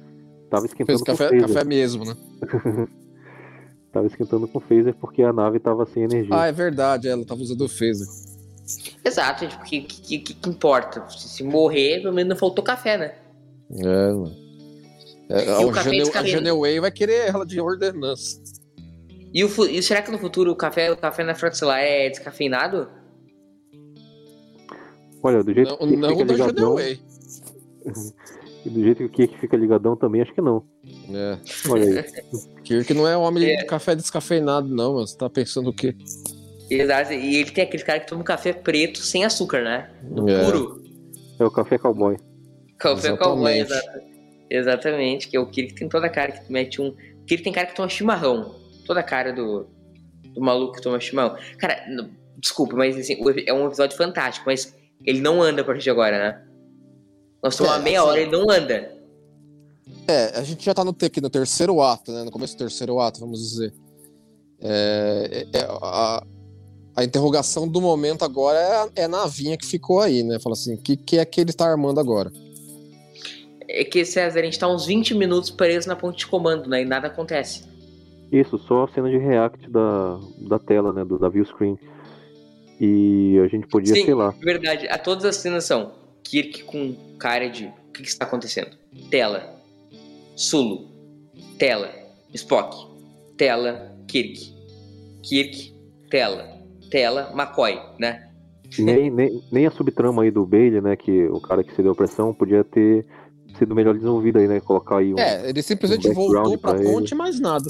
[0.45, 1.47] estava esquentando Fez com café, phaser.
[1.47, 2.15] café mesmo, né?
[3.91, 6.33] Tava esquentando com phaser porque a nave estava sem energia.
[6.33, 8.07] Ah, é verdade, ela tava usando o phaser.
[9.03, 11.05] Exato, gente, porque o que, que, que importa?
[11.09, 13.15] Se, se morrer, pelo menos não faltou café, né?
[13.69, 14.31] É, mano.
[15.29, 16.45] É, o a café Genel- a descafeinado.
[16.45, 18.40] Geneway vai querer ela de ordenança.
[19.33, 22.09] E, o, e será que no futuro o café, o café na frota celular é
[22.09, 22.89] descafeinado?
[25.23, 26.75] Olha, do jeito Não, que o Kirk não fica da ligadão,
[28.65, 30.63] e do jeito que o Kirk fica ligadão também, acho que não.
[31.13, 31.37] É.
[31.69, 32.05] Olha aí.
[32.63, 33.57] Kirk não é homem É.
[33.57, 35.95] de café descafeinado, não, mas você tá pensando o quê?
[36.69, 37.13] Exato.
[37.13, 39.89] E ele tem aquele cara que toma um café preto sem açúcar, né?
[40.03, 40.43] No É.
[40.45, 40.81] puro.
[41.39, 42.17] É o café cowboy.
[42.77, 43.19] Café Exatamente.
[43.23, 43.99] cowboy, exato.
[44.49, 46.93] Exatamente, que é o Kirk tem toda a cara que mete um.
[47.27, 48.55] Kirk tem cara que toma chimarrão.
[48.85, 49.67] Toda a cara do,
[50.33, 51.35] do maluco que toma chimarrão.
[51.57, 51.83] Cara,
[52.37, 54.75] desculpa, mas assim, é um episódio fantástico, mas
[55.05, 56.41] ele não anda a partir de agora, né?
[57.43, 58.97] Nós estamos É, meia assim- hora, ele não anda.
[60.07, 62.23] É, a gente já tá no, aqui no terceiro ato, né?
[62.23, 63.73] No começo do terceiro ato, vamos dizer.
[64.59, 66.23] É, é- é a,
[66.95, 68.59] a interrogação do momento agora
[68.95, 70.39] é é a navinha que ficou aí, né?
[70.39, 72.31] Fala assim, o que, que é que ele tá armando agora?
[73.67, 76.81] É que, César, a gente tá uns 20 minutos preso na ponte de comando, né?
[76.81, 77.63] E nada acontece.
[78.31, 81.03] Isso, só a cena de react da, da tela, né?
[81.03, 81.77] Do, da view screen.
[82.79, 84.05] E a gente podia, Sim.
[84.05, 84.33] sei lá.
[84.39, 85.91] Verdade, a todas as cenas são
[86.23, 88.71] Kirk com cara de o que, que está acontecendo?
[89.09, 89.55] Tela,
[90.35, 90.87] Sulu,
[91.59, 91.91] tela,
[92.33, 92.87] Spock,
[93.37, 94.55] tela, Kirk,
[95.21, 95.75] Kirk,
[96.09, 96.47] tela,
[96.89, 98.29] tela, McCoy, né?
[98.79, 100.95] Nem, nem, nem a subtrama aí do Bailey, né?
[100.95, 103.05] Que o cara que cedeu a pressão podia ter
[103.57, 104.61] sido melhor desenvolvida aí, né?
[104.61, 105.19] Colocar aí um.
[105.19, 106.91] É, ele simplesmente um voltou pra pra ele.
[106.91, 107.69] ponte, mais nada.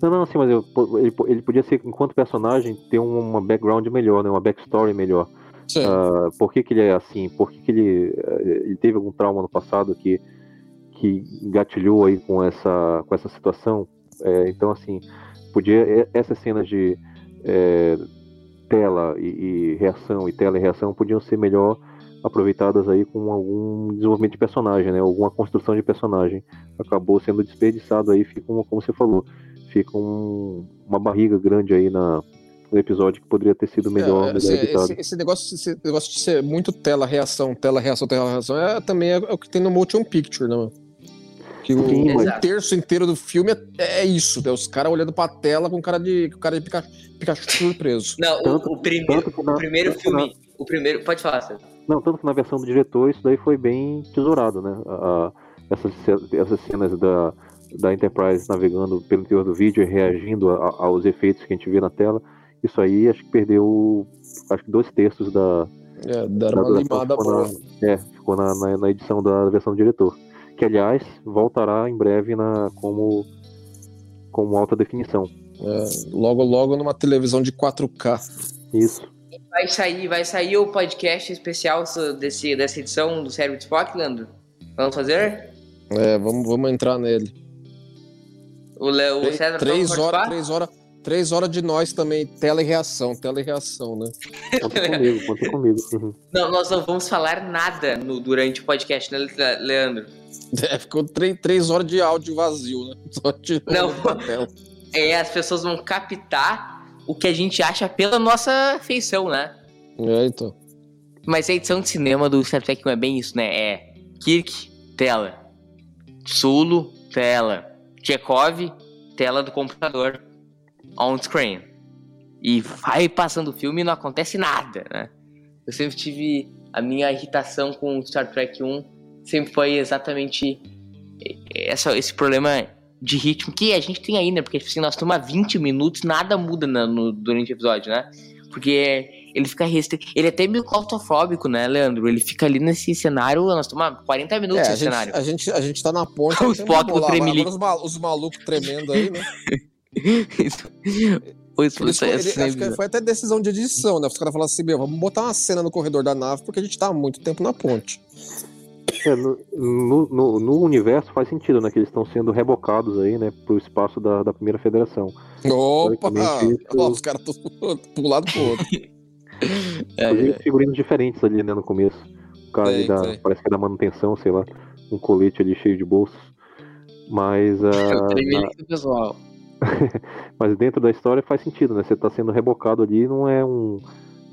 [0.00, 0.64] Não, não, assim, mas eu-
[0.98, 4.30] ele, ele podia ser, enquanto personagem, ter um, uma background melhor, né?
[4.30, 5.28] Uma backstory melhor.
[5.68, 5.84] Sim.
[5.84, 7.28] Ah, por que, que ele é assim?
[7.30, 10.20] Por que, que ele, eh, ele teve algum trauma no passado que,
[10.92, 13.86] que gatilhou aí com essa, com essa situação?
[14.22, 15.00] É, então, assim,
[15.52, 16.96] podia essas cenas de
[17.44, 17.98] eh,
[18.68, 21.76] tela e, e reação e tela e reação podiam ser melhor
[22.22, 25.00] aproveitadas aí com algum desenvolvimento de personagem, né?
[25.00, 26.42] Alguma construção de personagem.
[26.78, 29.24] Acabou sendo desperdiçado aí, fica uma, como você falou,
[29.72, 32.22] fica um- uma barriga grande aí na,
[32.70, 34.84] no episódio que poderia ter sido melhor, É, melhor editado.
[34.84, 38.80] esse, esse negócio, esse negócio de ser muito tela, reação, tela, reação, tela, reação, é,
[38.80, 40.70] também é, é o que tem no motion picture, né?
[41.64, 44.50] Que o, Sim, um mas- terço inteiro do filme é, é isso, né?
[44.50, 46.88] Os caras olhando pra tela com cara de, com cara de Pikachu,
[47.18, 48.16] Pikachu surpreso.
[48.18, 51.42] Não, o- Tanto- o, primeiro, tanto que na- o primeiro filme, o primeiro, pode falar,
[51.42, 51.60] César.
[51.86, 54.76] Não, tanto que na versão do diretor isso daí foi bem tesourado, né?
[54.86, 55.32] A- a-
[55.70, 55.92] essas,
[56.32, 57.32] essas cenas da,
[57.78, 61.68] da Enterprise navegando pelo interior do vídeo e reagindo a- aos efeitos que a gente
[61.68, 62.20] vê na tela,
[62.62, 64.06] isso aí acho que perdeu
[64.50, 65.66] acho que dois terços da,
[66.06, 67.48] É, deram da uma limada ficou boa.
[67.82, 70.16] na, é, ficou na, na, na edição da versão do diretor.
[70.56, 73.24] Que aliás voltará em breve na, como,
[74.32, 75.24] como alta definição.
[75.60, 78.20] É, logo, logo numa televisão de 4K.
[78.74, 79.02] Isso.
[79.50, 81.84] Vai sair, vai sair o podcast especial
[82.18, 84.26] desse, dessa edição do Cérebro de Spock, Leandro?
[84.76, 85.50] Vamos fazer?
[85.90, 87.32] É, vamos, vamos entrar nele.
[88.78, 90.68] O, Le, o Três, César três horas, três horas,
[91.02, 94.10] três horas de nós também, tela e reação, tela e reação, né?
[94.60, 96.16] Conta comigo, conta comigo.
[96.32, 100.06] Não, nós não vamos falar nada no, durante o podcast, né, Le- Leandro?
[100.70, 102.94] É, ficou três, três horas de áudio vazio, né?
[103.10, 103.34] Só
[103.66, 103.92] Não.
[104.94, 109.54] É, as pessoas vão captar o que a gente acha pela nossa feição, né?
[109.98, 110.54] É, então.
[111.26, 113.54] Mas a edição de cinema do Star Trek 1 é bem isso, né?
[113.54, 115.34] É Kirk, tela.
[116.26, 117.66] Sulu, tela.
[118.12, 118.72] Chekhov,
[119.16, 120.22] tela do computador.
[120.98, 121.60] On screen.
[122.42, 125.10] E vai passando o filme e não acontece nada, né?
[125.66, 126.48] Eu sempre tive.
[126.72, 128.84] A minha irritação com Star Trek 1
[129.24, 130.58] sempre foi exatamente
[131.54, 132.66] essa, esse problema
[133.00, 134.42] de ritmo que a gente tem aí, né?
[134.42, 138.10] Porque assim, nós há 20 minutos, nada muda na- no, durante o episódio, né?
[138.50, 140.06] Porque ele fica restrito.
[140.14, 142.08] Ele é até meio claustrofóbico, né, Leandro?
[142.08, 145.16] Ele fica ali nesse cenário, nós há 40 É, minutos a, nesse gente, cenário.
[145.16, 146.36] a, gente, a gente tá na ponte.
[146.44, 147.06] O tem Spock uma do bola.
[147.06, 147.48] Agora, Tremelique.
[147.48, 149.20] agora os, ma- os malucos tremendo aí, né?
[150.38, 150.68] Isso.
[151.60, 154.06] Isso, Ele isso foi- é ele- acho sempre- que foi até decisão de edição, né?
[154.06, 156.62] Os caras falaram assim, meu, vamos botar uma cena no corredor da nave porque a
[156.62, 158.00] gente tá há muito tempo na ponte.
[159.04, 161.70] É, no, no, no- universo faz sentido, né?
[161.70, 163.32] Que eles estão sendo rebocados aí, né?
[163.46, 165.12] Pro espaço da, da primeira federação.
[165.50, 166.10] Opa!
[166.44, 168.66] Isso- Ó, os caras estão pro lado pro outro.
[169.96, 171.54] É, Inclusive figurinos diferentes ali, né?
[171.54, 171.98] No começo.
[172.48, 173.20] O cara ali Tem, da, tem.
[173.20, 174.44] parece que é da manutenção, sei lá.
[174.90, 176.18] Um colete ali cheio de bolsos.
[177.10, 179.16] Mas, é ah, tremelique do pessoal.
[180.38, 181.82] mas dentro da história faz sentido, né?
[181.82, 183.80] Você tá sendo rebocado ali, não é um,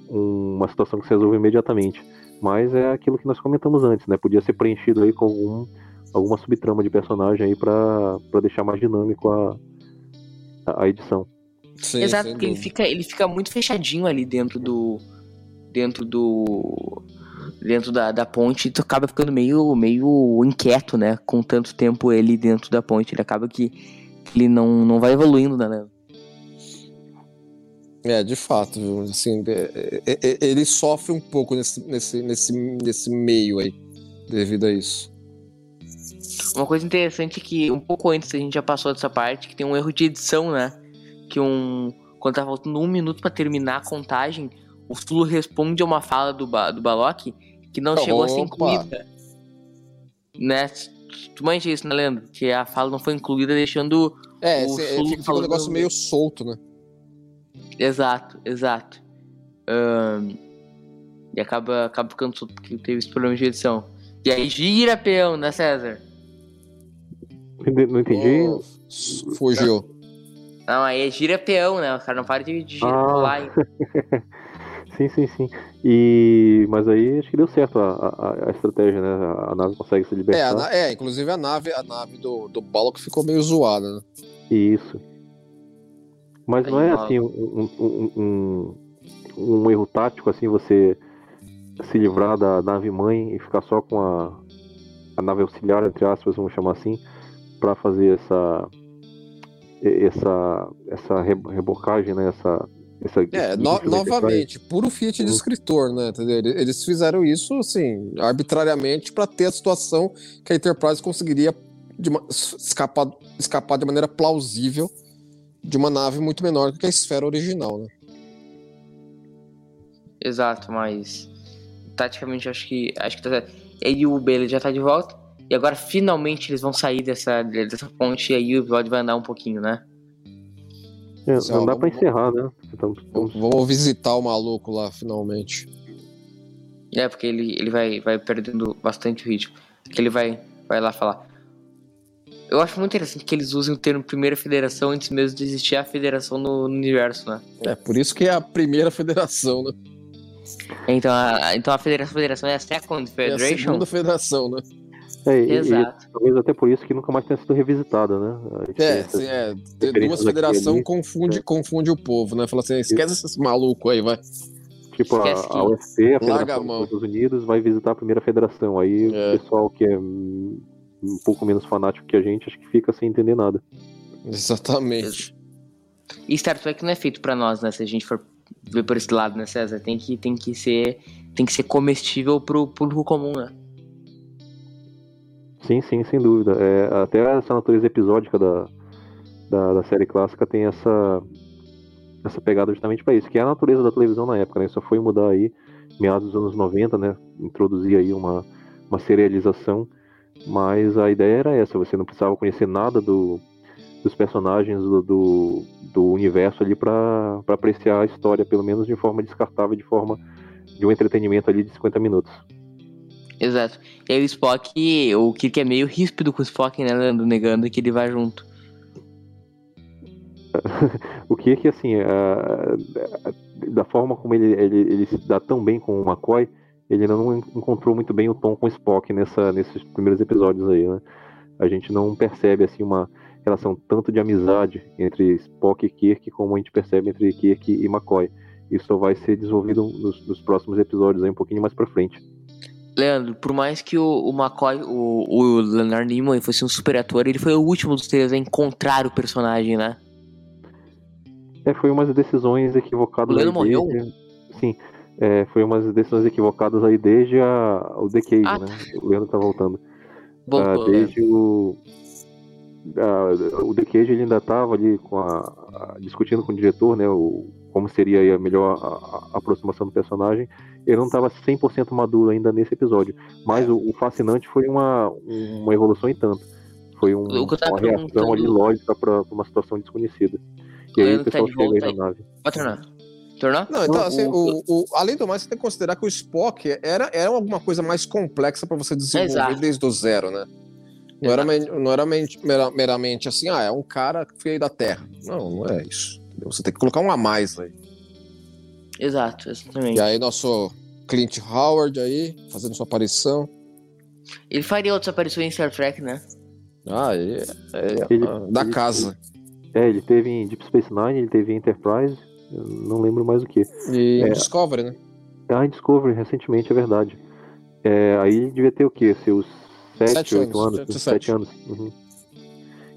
[0.09, 2.01] um- uma situação que se resolve imediatamente.
[2.41, 4.17] Mas é aquilo que nós comentamos antes, né?
[4.17, 5.65] Podia ser preenchido aí com algum,
[6.13, 9.55] alguma subtrama de personagem aí pra deixar mais dinâmico a,
[10.67, 11.25] a, a edição.
[11.81, 14.99] Sim, Exato, porque ele fica, ele fica muito fechadinho ali dentro do.
[15.71, 17.03] Dentro do.
[17.61, 21.17] dentro da, da ponte, tu acaba ficando meio, meio inquieto, né?
[21.25, 23.13] Com tanto tempo ele dentro da ponte.
[23.13, 25.91] Ele acaba que, que ele não, não vai evoluindo, né, Leandro?
[28.03, 29.01] É, de fato, viu?
[29.01, 33.73] Assim, é, é, é, ele sofre um pouco nesse, nesse, nesse, nesse meio aí,
[34.29, 35.11] devido a isso.
[36.55, 39.55] Uma coisa interessante é que um pouco antes a gente já passou dessa parte, que
[39.55, 40.71] tem um erro de edição, né?
[41.29, 41.93] Que um.
[42.19, 44.49] Quando tá faltando um minuto para terminar a contagem,
[44.89, 47.33] o Sulu responde a uma fala do, ba do Balok
[47.71, 49.05] que não chegou a ser incluída.
[50.37, 50.67] Né?
[51.35, 52.23] Tu manja isso, né, Leandro?
[52.31, 54.15] Que a fala não foi incluída, deixando.
[54.41, 56.57] É, o esse, fica, fica um negócio meio solto, né?
[57.77, 59.01] Exato, exato.
[59.67, 60.37] Um,
[61.35, 63.85] e acaba, acaba ficando solto porque teve esse problema de edição.
[64.23, 66.01] E aí gira peão, né, César?
[67.59, 68.47] Não entendi.
[68.47, 68.61] Oh,
[69.35, 69.94] fugiu.
[70.67, 71.95] Não, aí é gira peão, né?
[71.95, 73.15] O cara não para de, de girar ah.
[73.17, 73.37] lá.
[74.97, 75.49] sim, sim, sim.
[75.83, 76.65] E...
[76.69, 79.35] Mas aí acho que deu certo a, a, a estratégia, né?
[79.47, 80.73] A nave consegue se libertar.
[80.73, 84.01] É, é inclusive a nave, a nave do, do Balok ficou meio zoada, né?
[84.49, 84.99] Isso.
[86.47, 87.25] Mas aí, não é assim um,
[87.79, 88.75] um, um,
[89.37, 90.97] um, erro tático, assim, você
[91.91, 94.39] se livrar da nave mãe e ficar só com a,
[95.17, 96.99] a nave auxiliar, entre aspas, vamos chamar assim,
[97.59, 98.67] para fazer essa
[99.85, 102.29] essa essa rebocagem, né?
[102.29, 102.67] Essa,
[103.01, 106.09] essa é, no, novamente, puro Fiat de escritor, né?
[106.09, 106.37] Entendeu?
[106.37, 110.11] Eles fizeram isso assim arbitrariamente para ter a situação
[110.43, 111.53] que a Enterprise conseguiria
[111.97, 113.09] de uma, escapar,
[113.39, 114.89] escapar de maneira plausível
[115.63, 117.87] de uma nave muito menor do que a esfera original, né?
[120.23, 121.29] Exato, mas
[121.95, 123.51] taticamente acho que acho que tá certo.
[123.83, 125.24] E o Bailey já tá de volta.
[125.49, 129.15] E agora finalmente eles vão sair dessa, dessa ponte e aí o episódio vai andar
[129.15, 129.83] um pouquinho, né?
[131.27, 132.49] É, não dá pra encerrar, né?
[132.71, 135.67] Então, Vamos visitar o maluco lá, finalmente.
[136.93, 139.55] É, porque ele, ele vai, vai perdendo bastante o ritmo.
[139.89, 141.27] Que ele vai, vai lá falar.
[142.49, 145.75] Eu acho muito interessante que eles usem o termo Primeira Federação antes mesmo de existir
[145.75, 147.41] a federação no, no universo, né?
[147.61, 149.71] É, por isso que é a primeira federação, né?
[150.87, 153.45] Então a, então a federação, federação é a Second Federation?
[153.45, 154.61] É a segunda federação, né?
[155.25, 156.05] É, Exato.
[156.05, 158.37] E, talvez até por isso que nunca mais tenha sido revisitada, né?
[158.77, 159.55] É, sim, é.
[159.79, 161.41] Ter duas federações confunde, é.
[161.41, 162.47] confunde o povo, né?
[162.47, 163.25] Fala assim, esquece isso.
[163.25, 164.19] esses malucos aí, vai.
[164.95, 168.79] Tipo, a, a UFC, a Federação dos Estados Unidos, vai visitar a primeira federação.
[168.79, 169.33] Aí é.
[169.33, 170.59] o pessoal que é um
[171.23, 173.61] pouco menos fanático que a gente, acho que fica sem entender nada.
[174.25, 175.35] Exatamente.
[176.27, 177.71] E Star Trek não é feito para nós, né?
[177.71, 178.21] Se a gente for
[178.63, 179.79] ver por esse lado, né, César?
[179.79, 180.99] Tem que, tem que ser
[181.35, 183.51] tem que ser comestível pro público comum, né?
[185.65, 186.53] Sim, sim, sem dúvida.
[186.53, 188.67] É, até essa natureza episódica da,
[189.49, 191.21] da, da, série clássica tem essa,
[192.23, 194.67] essa pegada justamente para isso, que é a natureza da televisão na época, né?
[194.67, 195.51] Só foi mudar aí,
[195.99, 197.15] meados dos anos 90, né?
[197.39, 198.45] Introduzir aí uma,
[198.87, 199.87] uma serialização,
[200.45, 203.39] mas a ideia era essa, você não precisava conhecer nada do,
[204.03, 209.23] dos personagens do, do, do universo ali para apreciar a história, pelo menos de forma
[209.23, 210.15] descartável, de forma
[210.77, 212.31] de um entretenimento ali de 50 minutos.
[213.39, 213.79] Exato.
[214.07, 217.69] E aí o Spock, o Kirk é meio ríspido com o Spock, né, Leandro, negando
[217.69, 218.45] que ele vai junto.
[221.27, 221.95] o Kirk, assim,
[223.67, 226.47] da forma como ele, ele, ele se dá tão bem com o McCoy,
[226.89, 230.87] ele não encontrou muito bem o tom com o Spock nessa, nesses primeiros episódios aí,
[230.87, 231.01] né?
[231.57, 233.09] A gente não percebe, assim, uma
[233.43, 237.85] relação tanto de amizade entre Spock e Kirk como a gente percebe entre Kirk e
[237.85, 238.29] McCoy.
[238.69, 242.21] Isso vai ser desenvolvido nos, nos próximos episódios aí, um pouquinho mais pra frente.
[242.97, 247.27] Leandro, por mais que o, o McCoy, o, o Leonard Nimoy fosse um super ator,
[247.27, 249.97] ele foi o último dos três a encontrar o personagem, né?
[251.65, 253.33] É, foi umas decisões equivocadas.
[253.33, 253.85] O Leandro morreu?
[253.87, 254.13] Desde...
[254.59, 254.75] Sim,
[255.17, 258.65] é, foi umas decisões equivocadas aí desde a, o Decade, ah, né?
[258.67, 258.99] Tá.
[259.01, 259.79] O Leandro tá voltando.
[260.47, 261.27] Voltou, ah, desde né?
[261.27, 261.77] o.
[262.97, 267.09] Ah, o Decade ele ainda tava ali com a, a, discutindo com o diretor, né?
[267.09, 270.47] O, como seria a melhor a, aproximação do personagem
[270.85, 273.15] ele não estava 100% maduro ainda nesse episódio.
[273.45, 276.41] Mas o, o, fascinante foi uma, uma evolução em tanto.
[276.99, 280.39] Foi um, uma reação ali lógica para uma situação desconhecida.
[280.97, 282.25] E aí o pessoal chega aí na nave.
[282.43, 282.81] Pode tornar.
[283.39, 283.67] Tornar?
[283.69, 286.79] Não, então, assim, o, o, além do mais, você tem que considerar que o Spock
[286.81, 289.59] era, era alguma coisa mais complexa para você desenvolver Exato.
[289.59, 290.45] desde o zero, né?
[291.21, 295.07] Não era, não era meramente assim, ah, é um cara que veio da Terra.
[295.25, 296.21] Não, não é isso.
[296.43, 297.73] Você tem que colocar um a mais aí.
[298.99, 299.97] Exato, exatamente.
[299.97, 300.71] E aí nosso
[301.07, 303.47] Clint Howard aí, fazendo sua aparição.
[304.49, 306.21] Ele faria outras aparições em Star Trek, né?
[306.87, 307.43] Ah, é,
[307.73, 309.17] é ele, da ele, casa.
[309.73, 312.17] É, ele teve em Deep Space Nine, ele teve em Enterprise,
[312.51, 313.61] não lembro mais o que.
[313.91, 314.95] E é, Discovery, né?
[315.49, 317.17] Ah, em Discovery, recentemente, é verdade.
[317.83, 319.15] É, aí ele devia ter o quê?
[319.23, 319.45] Seus
[319.97, 321.01] 7, Sete 8 anos, anos?
[321.01, 321.49] sete, 7 anos.
[321.67, 321.91] Uhum.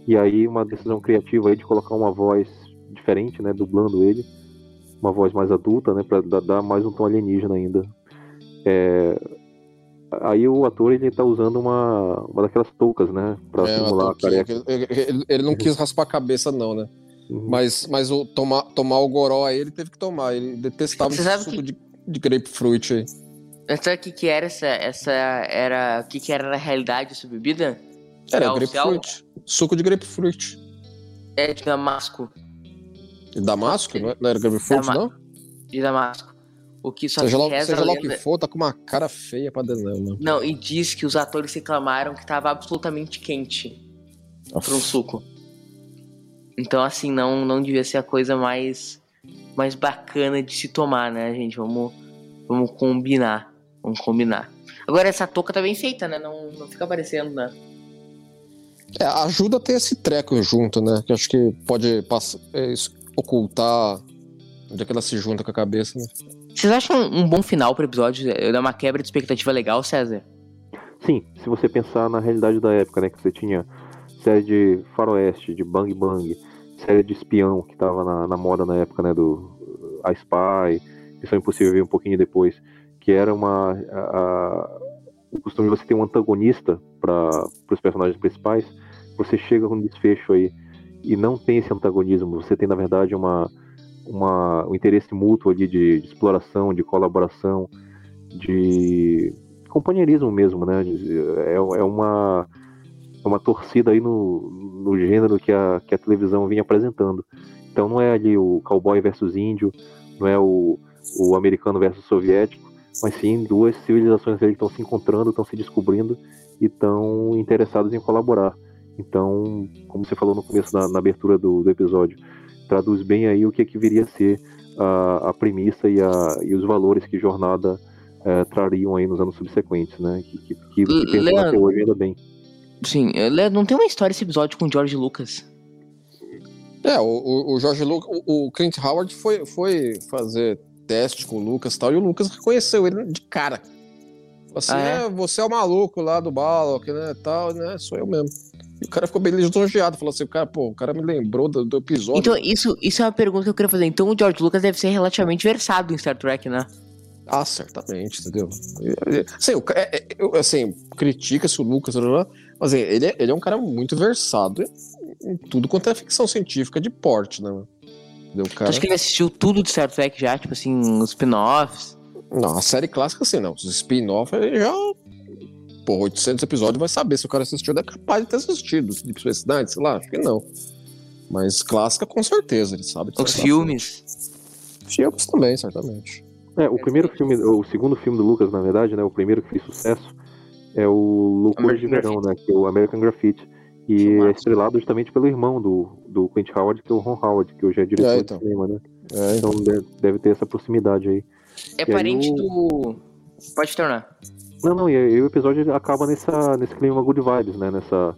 [0.07, 2.49] E aí uma decisão criativa aí de colocar uma voz
[2.91, 3.53] diferente, né?
[3.53, 4.25] Dublando ele.
[5.01, 6.03] Uma voz mais adulta, né?
[6.03, 7.83] Pra dar- mais um tom alienígena ainda.
[8.65, 9.19] É,
[10.23, 13.37] Aí o ator ele tá usando uma, uma daquelas toucas, né?
[13.53, 14.65] Pra É, simular a careca.
[14.67, 16.89] ele, ele- não quis raspar a cabeça, não, né?
[17.29, 17.47] Uhum.
[17.47, 20.35] Mas, mas o tomar, tomar o goró aí, ele teve que tomar.
[20.35, 21.77] Ele detestava Você esse sabe suco que- de,
[22.09, 23.05] de grapefruit aí.
[23.77, 24.67] Sabe o que, que era essa.
[24.67, 27.79] essa era, o que, que era na realidade essa bebida?
[28.33, 29.25] Era Céu, grapefruit.
[29.45, 30.59] Suco de grapefruit.
[31.37, 32.31] É de Damasco.
[33.35, 33.99] E Damasco?
[33.99, 35.13] Não é- não era grapefruit, Dama- não?
[35.67, 36.35] De Damasco.
[36.83, 39.09] O que só Seja lá, reza seja lá o que for, tá com uma cara
[39.09, 40.17] feia pra dentro, né?
[40.21, 43.81] Não, e diz que os atores reclamaram que tava absolutamente quente
[44.53, 45.23] para um suco.
[46.57, 49.01] Então, assim, não, não devia ser a coisa mais,
[49.57, 51.57] mais bacana de se tomar, né, gente?
[51.57, 51.93] Vamos,
[52.49, 53.53] vamos combinar.
[53.83, 54.51] Vamos combinar.
[54.87, 56.19] Agora, essa touca tá bem feita, né?
[56.19, 57.53] Não, não fica aparecendo, né?
[58.99, 61.03] É, ajuda a ter esse treco junto, né?
[61.07, 63.99] Que acho que pode pass- é, isso- ocultar
[64.71, 66.05] onde é que ela se junta com a cabeça, né?
[66.55, 68.33] Vocês acham um bom final pro episódio?
[68.53, 70.23] Dar uma quebra de expectativa legal, César?
[71.07, 73.09] Sim, se você pensar na realidade da época, né?
[73.11, 73.65] Que você tinha
[74.23, 76.37] série de faroeste, de bang bang,
[76.85, 79.15] série de espião que tava na, na moda na época, né?
[79.15, 79.51] Do
[80.05, 80.83] A Spy,
[81.21, 82.61] Missão Impossível veio um pouquinho depois,
[83.01, 83.73] que era uma...
[83.73, 84.79] a- a-
[85.31, 88.65] o costume de você ter um antagonista para os personagens principais,
[89.17, 90.51] você chega com um desfecho aí
[91.03, 93.51] e não tem esse antagonismo, você tem na verdade uma,
[94.07, 97.69] uma um interesse mútuo ali de, de exploração, de colaboração,
[98.29, 99.33] de
[99.69, 100.85] companheirismo mesmo, né?
[101.47, 102.47] É, é uma
[103.25, 104.51] é uma torcida aí no,
[104.83, 107.25] no gênero que a, que a televisão vinha apresentando.
[107.71, 109.73] Então não é ali o cowboy versus índio,
[110.19, 110.79] não é o,
[111.19, 112.69] o americano versus soviético,
[113.03, 116.17] mas sim duas civilizações que estão se encontrando, estão se descobrindo
[116.61, 118.55] e estão interessados em colaborar.
[118.99, 122.19] Então, como você falou no começo, na, na abertura do, do episódio,
[122.69, 124.41] traduz bem aí o que, que viria a ser
[124.79, 127.79] a, a premissa e, a, e os valores que Jornada
[128.25, 130.23] eh, trariam aí nos anos subsequentes, né?
[130.25, 131.49] Que, que, que, que Leandro.
[131.49, 132.17] até hoje ainda bem.
[132.83, 135.45] Sim, eh, Lé, não tem uma história esse episódio com o George Lucas.
[136.85, 141.45] É, o, o, Jorge Lucas, o, o Clint Howard foi, foi fazer teste com o
[141.45, 143.61] Lucas e tal, e o Lucas reconheceu ele de cara.
[144.55, 145.05] Assim, Ah, é?
[145.07, 145.09] é?
[145.09, 148.29] você é o maluco lá do Balok, né, tal, né, sou eu mesmo.
[148.81, 151.65] E o cara ficou bem lisonjeado, falou assim, cara, pô, o cara me lembrou do,
[151.65, 152.21] do episódio.
[152.21, 153.87] Então, isso, isso é uma pergunta que eu queria fazer.
[153.87, 156.65] Então, o George Lucas deve ser relativamente versado em Star Trek, né?
[157.27, 158.49] Ah, certamente, entendeu?
[159.37, 162.27] Assim, o é- é- assim critica-se o Lucas, mas
[162.73, 164.65] assim, ele é, ele é um cara muito versado
[165.23, 167.51] em, tudo quanto é ficção científica de porte, né?
[168.29, 168.47] Entendeu?
[168.47, 168.71] O Tu cara...
[168.71, 170.39] acha que ele assistiu tudo de Star Trek já?
[170.39, 171.98] Tipo assim, os spin-offs?
[172.31, 173.53] Não, a série clássica, assim, não.
[173.53, 174.73] Os spin-off, ele já.
[175.87, 177.75] Pô, 800 episódios vai saber se o cara assistiu.
[177.77, 178.93] É capaz de ter assistido.
[178.93, 180.43] Space Nine, sei lá, acho que não.
[181.31, 183.13] Mas clássica, com certeza, ele sabe.
[183.19, 184.05] Os filmes?
[184.87, 186.25] Filmes também, certamente.
[186.57, 189.03] É, o primeiro filme, o segundo filme do Lucas, na verdade, né?
[189.03, 190.15] O primeiro que fez sucesso
[190.75, 192.35] é o Loucura de Verão, né?
[192.35, 193.49] Que é o American Graffiti.
[193.89, 197.55] E é estrelado justamente pelo irmão do, do Clint Howard, que é o Ron Howard,
[197.55, 198.39] que hoje é diretor É, então.
[198.39, 198.81] de cinema, né?
[199.15, 201.25] É, Então deve, deve ter essa proximidade aí.
[201.79, 202.97] É E parente do.
[203.55, 204.17] Pode tornar.
[204.63, 207.71] Não, não, e aí o episódio acaba nessa, nesse clima good vibes, né?
[207.71, 208.15] Nessa,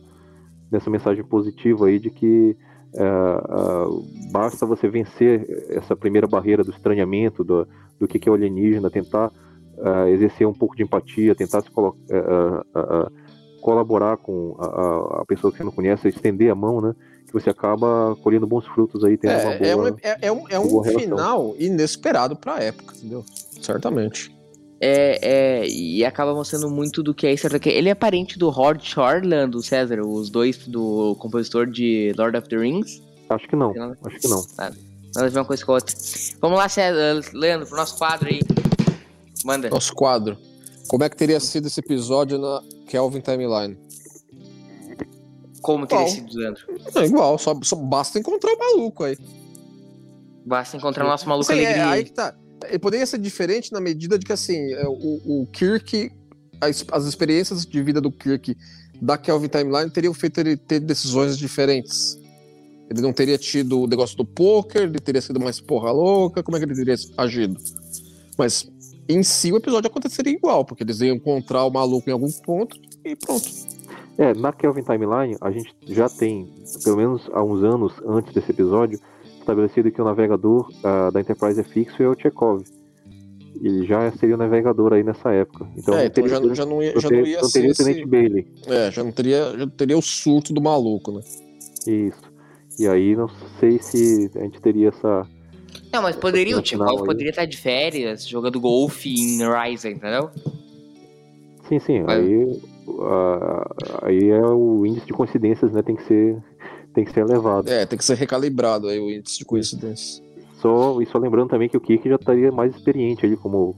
[0.73, 2.57] nessa mensagem positiva aí de que
[2.95, 7.69] é, basta você vencer essa primeira barreira do estranhamento, do,
[7.99, 9.31] do que, que é o alienígena, tentar
[9.83, 11.97] ah, exercer um pouco de empatia, tentar se colo-
[12.75, 13.11] ah,
[13.61, 16.95] colaborar com a- a pessoa que você não conhece, estender a mão, né?
[17.31, 19.91] Que você acaba colhendo bons frutos aí, tendo uma é, é, boa...
[19.93, 23.25] um, é, é um, é uma um final inesperado pra época, entendeu?
[23.63, 24.35] Certamente.
[24.81, 27.69] É, é, e acaba mostrando muito do que é Star Trek.
[27.69, 32.49] Ele é parente do Howard Shortland, do César, os dois do compositor de Lord of
[32.49, 33.01] the Rings.
[33.29, 34.45] Acho que não, nada- acho que não.
[34.59, 34.77] Nada
[35.15, 35.95] a ver uma coisa com a outra.
[36.41, 38.41] Vamos lá, César, Leandro, pro nosso quadro aí.
[39.45, 39.71] Manda.
[39.71, 40.37] Nosso quadro.
[40.89, 43.79] Como é que teria sido esse episódio na Kelvin Timeline?
[45.61, 46.11] Como teria Bom.
[46.11, 46.63] sido, Leandro?
[46.95, 49.17] É igual, só, só basta encontrar o maluco aí.
[50.45, 51.91] Basta encontrar o nosso maluco Sim, é, alegria.
[51.91, 52.35] aí que tá.
[52.69, 56.11] Ele poderia ser diferente na medida de que, assim, é, o, o Kirk,
[56.61, 58.57] as, as experiências de vida do Kirk
[59.01, 62.19] da Kelvin Timeline teriam feito ele ter decisões diferentes.
[62.91, 66.57] Ele não teria tido o negócio do poker, ele teria sido mais porra louca, como
[66.57, 67.57] é que ele teria agido?
[68.37, 68.69] Mas
[69.09, 72.77] em si o episódio aconteceria igual, porque eles iam encontrar o maluco em algum ponto
[73.05, 73.49] e pronto.
[74.21, 76.47] É, na Kelvin Timeline, a gente já tem,
[76.85, 79.01] pelo menos há uns anos antes desse episódio,
[79.39, 82.63] estabelecido que o navegador ah, da Enterprise é fixo e é o Chekhov.
[83.63, 85.67] ele já seria o navegador aí nessa época.
[85.75, 87.73] Então, É, então teria- já, já não ia, já teria- não ia não ser teria
[87.73, 88.07] o Tenente esse...
[88.11, 88.47] Bailey.
[88.67, 91.21] É, já não teria, já teria o surto do maluco, né?
[91.87, 92.21] Isso.
[92.79, 95.27] E aí não sei se a gente teria essa.
[95.91, 97.05] Não, mas poderia, o aí.
[97.05, 100.31] poderia estar de férias, jogando golfe em Ryzen, entendeu?
[101.69, 102.03] Sim, sim.
[102.03, 102.21] Vai.
[102.21, 102.61] Aí,
[103.01, 105.83] a- aí é o índice de coincidências, né?
[105.83, 106.37] Tem que ser,
[106.95, 107.69] tem que ser elevado.
[107.71, 110.23] É, tem que ser recalibrado aí o índice de coincidência.
[110.55, 113.75] Só, e só lembrando também que o Kirk já estaria mais experiente ali como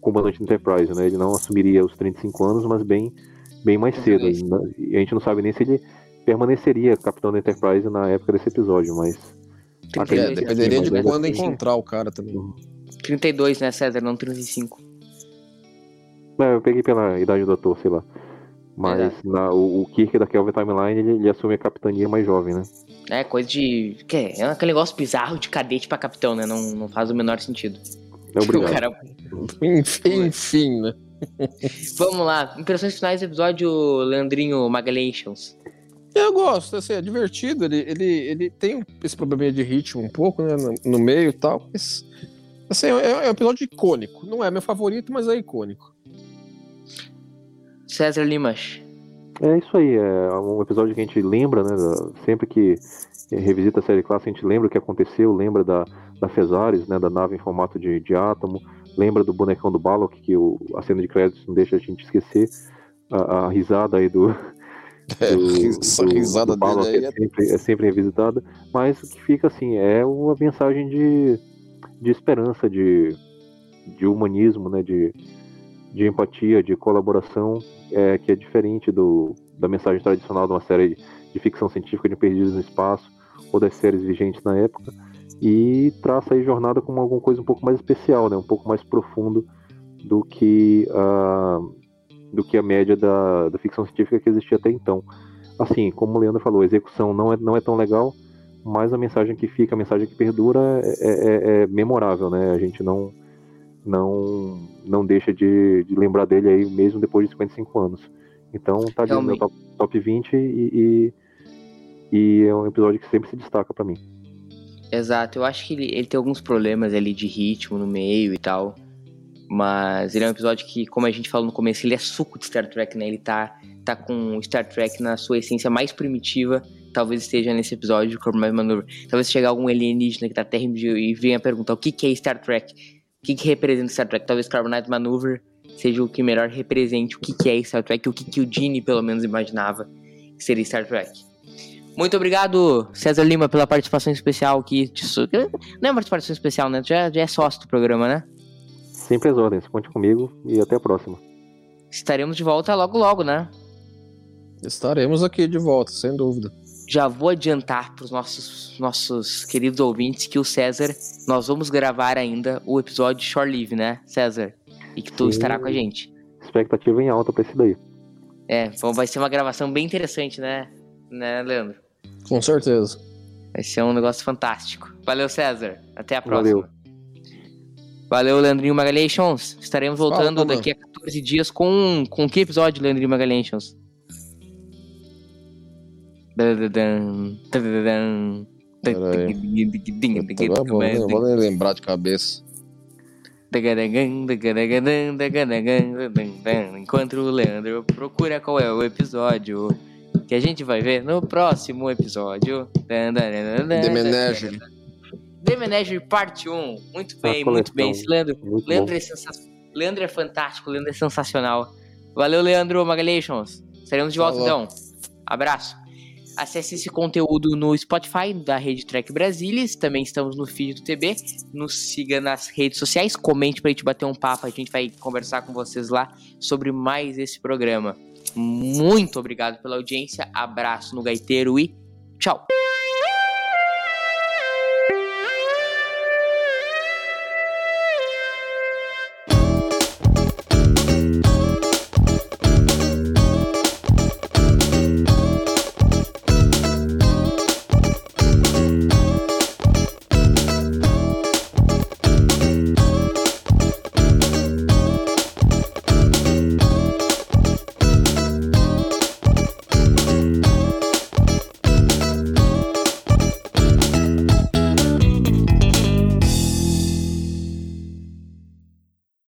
[0.00, 1.06] comandante do Enterprise, né?
[1.06, 3.12] Ele não assumiria os 35 anos, mas bem,
[3.64, 4.26] bem mais cedo.
[4.78, 5.80] E a gente não sabe nem se ele
[6.24, 9.16] permaneceria capitão da Enterprise na época desse episódio, mas
[10.10, 12.34] É, dependeria de mas quando assim- encontrar o cara também.
[13.02, 14.00] 32, né, César?
[14.00, 14.78] Não 35.
[16.38, 18.02] É, eu peguei pela idade do ator, sei lá.
[18.76, 22.54] Mas na- o, o Kirk da Kelvin Timeline, ele, ele assume a capitania mais jovem,
[22.54, 22.62] né?
[23.10, 23.96] É coisa de.
[24.06, 26.44] Que é, é aquele negócio bizarro de cadete pra capitão, né?
[26.44, 27.78] Não, não faz o menor sentido.
[28.34, 28.70] É obrigado.
[28.70, 29.00] O cara-
[29.62, 30.94] Enfim, enfim, né?
[31.96, 32.54] Vamos lá.
[32.58, 33.70] Impressões finais do episódio
[34.04, 35.24] Leandrinho Magalhães.
[36.14, 37.64] Eu gosto, assim, é divertido.
[37.64, 40.56] Ele, ele, ele tem esse probleminha de ritmo um pouco, né?
[40.56, 41.68] No, no meio e tal.
[41.72, 42.04] Mas,
[42.68, 44.26] assim, é, é um episódio icônico.
[44.26, 45.94] Não é meu favorito, mas é icônico.
[47.86, 48.80] César Limas.
[49.40, 51.70] É isso aí, é um episódio que a gente lembra, né?
[52.24, 52.74] sempre que
[53.30, 55.84] revisita a série clássica, a gente lembra o que aconteceu, lembra da,
[56.20, 56.98] da Fezares, né?
[56.98, 58.60] Da nave em formato de, de átomo,
[58.96, 62.02] lembra do bonecão do Balok, que o, a cena de créditos não deixa a gente
[62.04, 62.48] esquecer.
[63.12, 64.34] A, a risada aí do.
[65.20, 68.42] É, do- essa do- risada do Balok dele aí é é sempre, é sempre revisitada,
[68.74, 71.38] mas o que fica assim é uma mensagem de,
[72.02, 73.14] de esperança, de,
[73.96, 74.82] de humanismo, né?
[74.82, 75.14] De,
[75.96, 77.58] de empatia, de colaboração,
[77.90, 80.94] é, que é diferente do, da mensagem tradicional de uma série
[81.32, 83.10] de ficção científica de Perdidos no Espaço
[83.50, 84.92] ou das séries vigentes na época
[85.40, 88.36] e traça aí jornada como alguma coisa um pouco mais especial, né?
[88.36, 89.46] Um pouco mais profundo
[90.04, 91.60] do que a
[92.30, 95.02] do que a média da, da ficção científica que existia até então.
[95.58, 98.12] Assim, como o Leandro falou, a execução não é, não é tão legal,
[98.62, 102.50] mas a mensagem que fica, a mensagem que perdura é, é- é memorável, né?
[102.50, 103.10] A gente não
[103.86, 108.10] não não deixa de, de lembrar dele aí mesmo depois de 55 anos.
[108.52, 111.12] Então tá ali no meu top, top 20 e,
[112.12, 113.96] e, e é um episódio que sempre se destaca pra mim.
[114.90, 118.38] Exato, eu acho que ele, ele tem alguns problemas ali de ritmo no meio e
[118.38, 118.74] tal.
[119.48, 122.38] Mas ele é um episódio que, como a gente falou no começo, ele é suco
[122.38, 123.06] de Star Trek, né?
[123.06, 126.62] Ele tá, tá com Star Trek na sua essência mais primitiva.
[126.92, 128.84] Talvez esteja nesse episódio de Compromise Maneuver.
[129.08, 132.40] Talvez chegar algum alienígena que tá terra e venha perguntar o que, que é Star
[132.40, 132.95] Trek.
[133.26, 134.24] O que, que representa Star Trek?
[134.24, 135.42] Talvez Carbonite Maneuver
[135.78, 138.48] seja o que melhor represente o que, que é Star Trek, o que, que o
[138.48, 139.88] Gene, pelo menos, imaginava
[140.38, 141.10] que seria Star Trek.
[141.96, 144.86] Muito obrigado, César Lima, pela participação especial aqui.
[144.88, 145.28] de su-
[145.82, 146.80] Não é uma participação especial, né?
[146.84, 148.22] Já, já é sócio do programa, né?
[148.92, 151.18] Sempre as ordens, conte comigo e até a próxima.
[151.90, 153.48] Estaremos de volta logo logo, né?
[154.62, 156.52] Estaremos aqui de volta, sem dúvida.
[156.86, 160.94] Já vou adiantar para os nossos, nossos queridos ouvintes que o César,
[161.26, 164.54] nós vamos gravar ainda o episódio de Shore Live, né, César?
[164.94, 165.30] E que tu Sim.
[165.30, 166.12] estará com a gente.
[166.42, 167.76] Expectativa em alta pra esse daí.
[168.48, 170.70] É, bom, vai ser uma gravação bem interessante, né,
[171.10, 171.76] né, Leandro?
[172.28, 172.98] Com certeza.
[173.52, 174.94] Vai ser um negócio fantástico.
[175.04, 175.80] Valeu, César.
[175.96, 176.60] Até a próxima.
[176.60, 176.76] Valeu.
[178.08, 179.56] Valeu, Leandrinho Magalhães.
[179.60, 180.54] Estaremos Fala, voltando mano.
[180.54, 183.76] daqui a 14 dias com, com que episódio, Leandrinho Magalhães?
[190.64, 192.44] Vou, eu vou nem lembrar de cabeça.
[196.78, 199.68] Enquanto o Leandro procura qual é o episódio
[200.26, 202.68] que a gente vai ver no próximo episódio.
[203.82, 204.58] The Menagerie.
[205.44, 206.76] The Menagerie Parte 1.
[206.92, 207.90] Muito bem, muito bem.
[207.92, 209.00] Esse Leandro, Muito Leandro, é
[209.74, 211.72] Leandro é fantástico, Leandro é sensacional.
[212.14, 213.28] Valeu, Leandro Magalhães.
[213.82, 214.64] Estaremos de volta Falou.
[214.64, 214.76] então.
[215.24, 215.76] Abraço.
[216.36, 219.74] Acesse esse conteúdo no Spotify da Rede Trek Brasilis.
[219.74, 221.16] Também estamos no feed do TB.
[221.52, 223.16] Nos siga nas redes sociais.
[223.16, 224.46] Comente pra gente bater um papo.
[224.46, 227.96] A gente vai conversar com vocês lá sobre mais esse programa.
[228.34, 230.28] Muito obrigado pela audiência.
[230.34, 231.74] Abraço no gaiteiro e
[232.18, 232.46] tchau.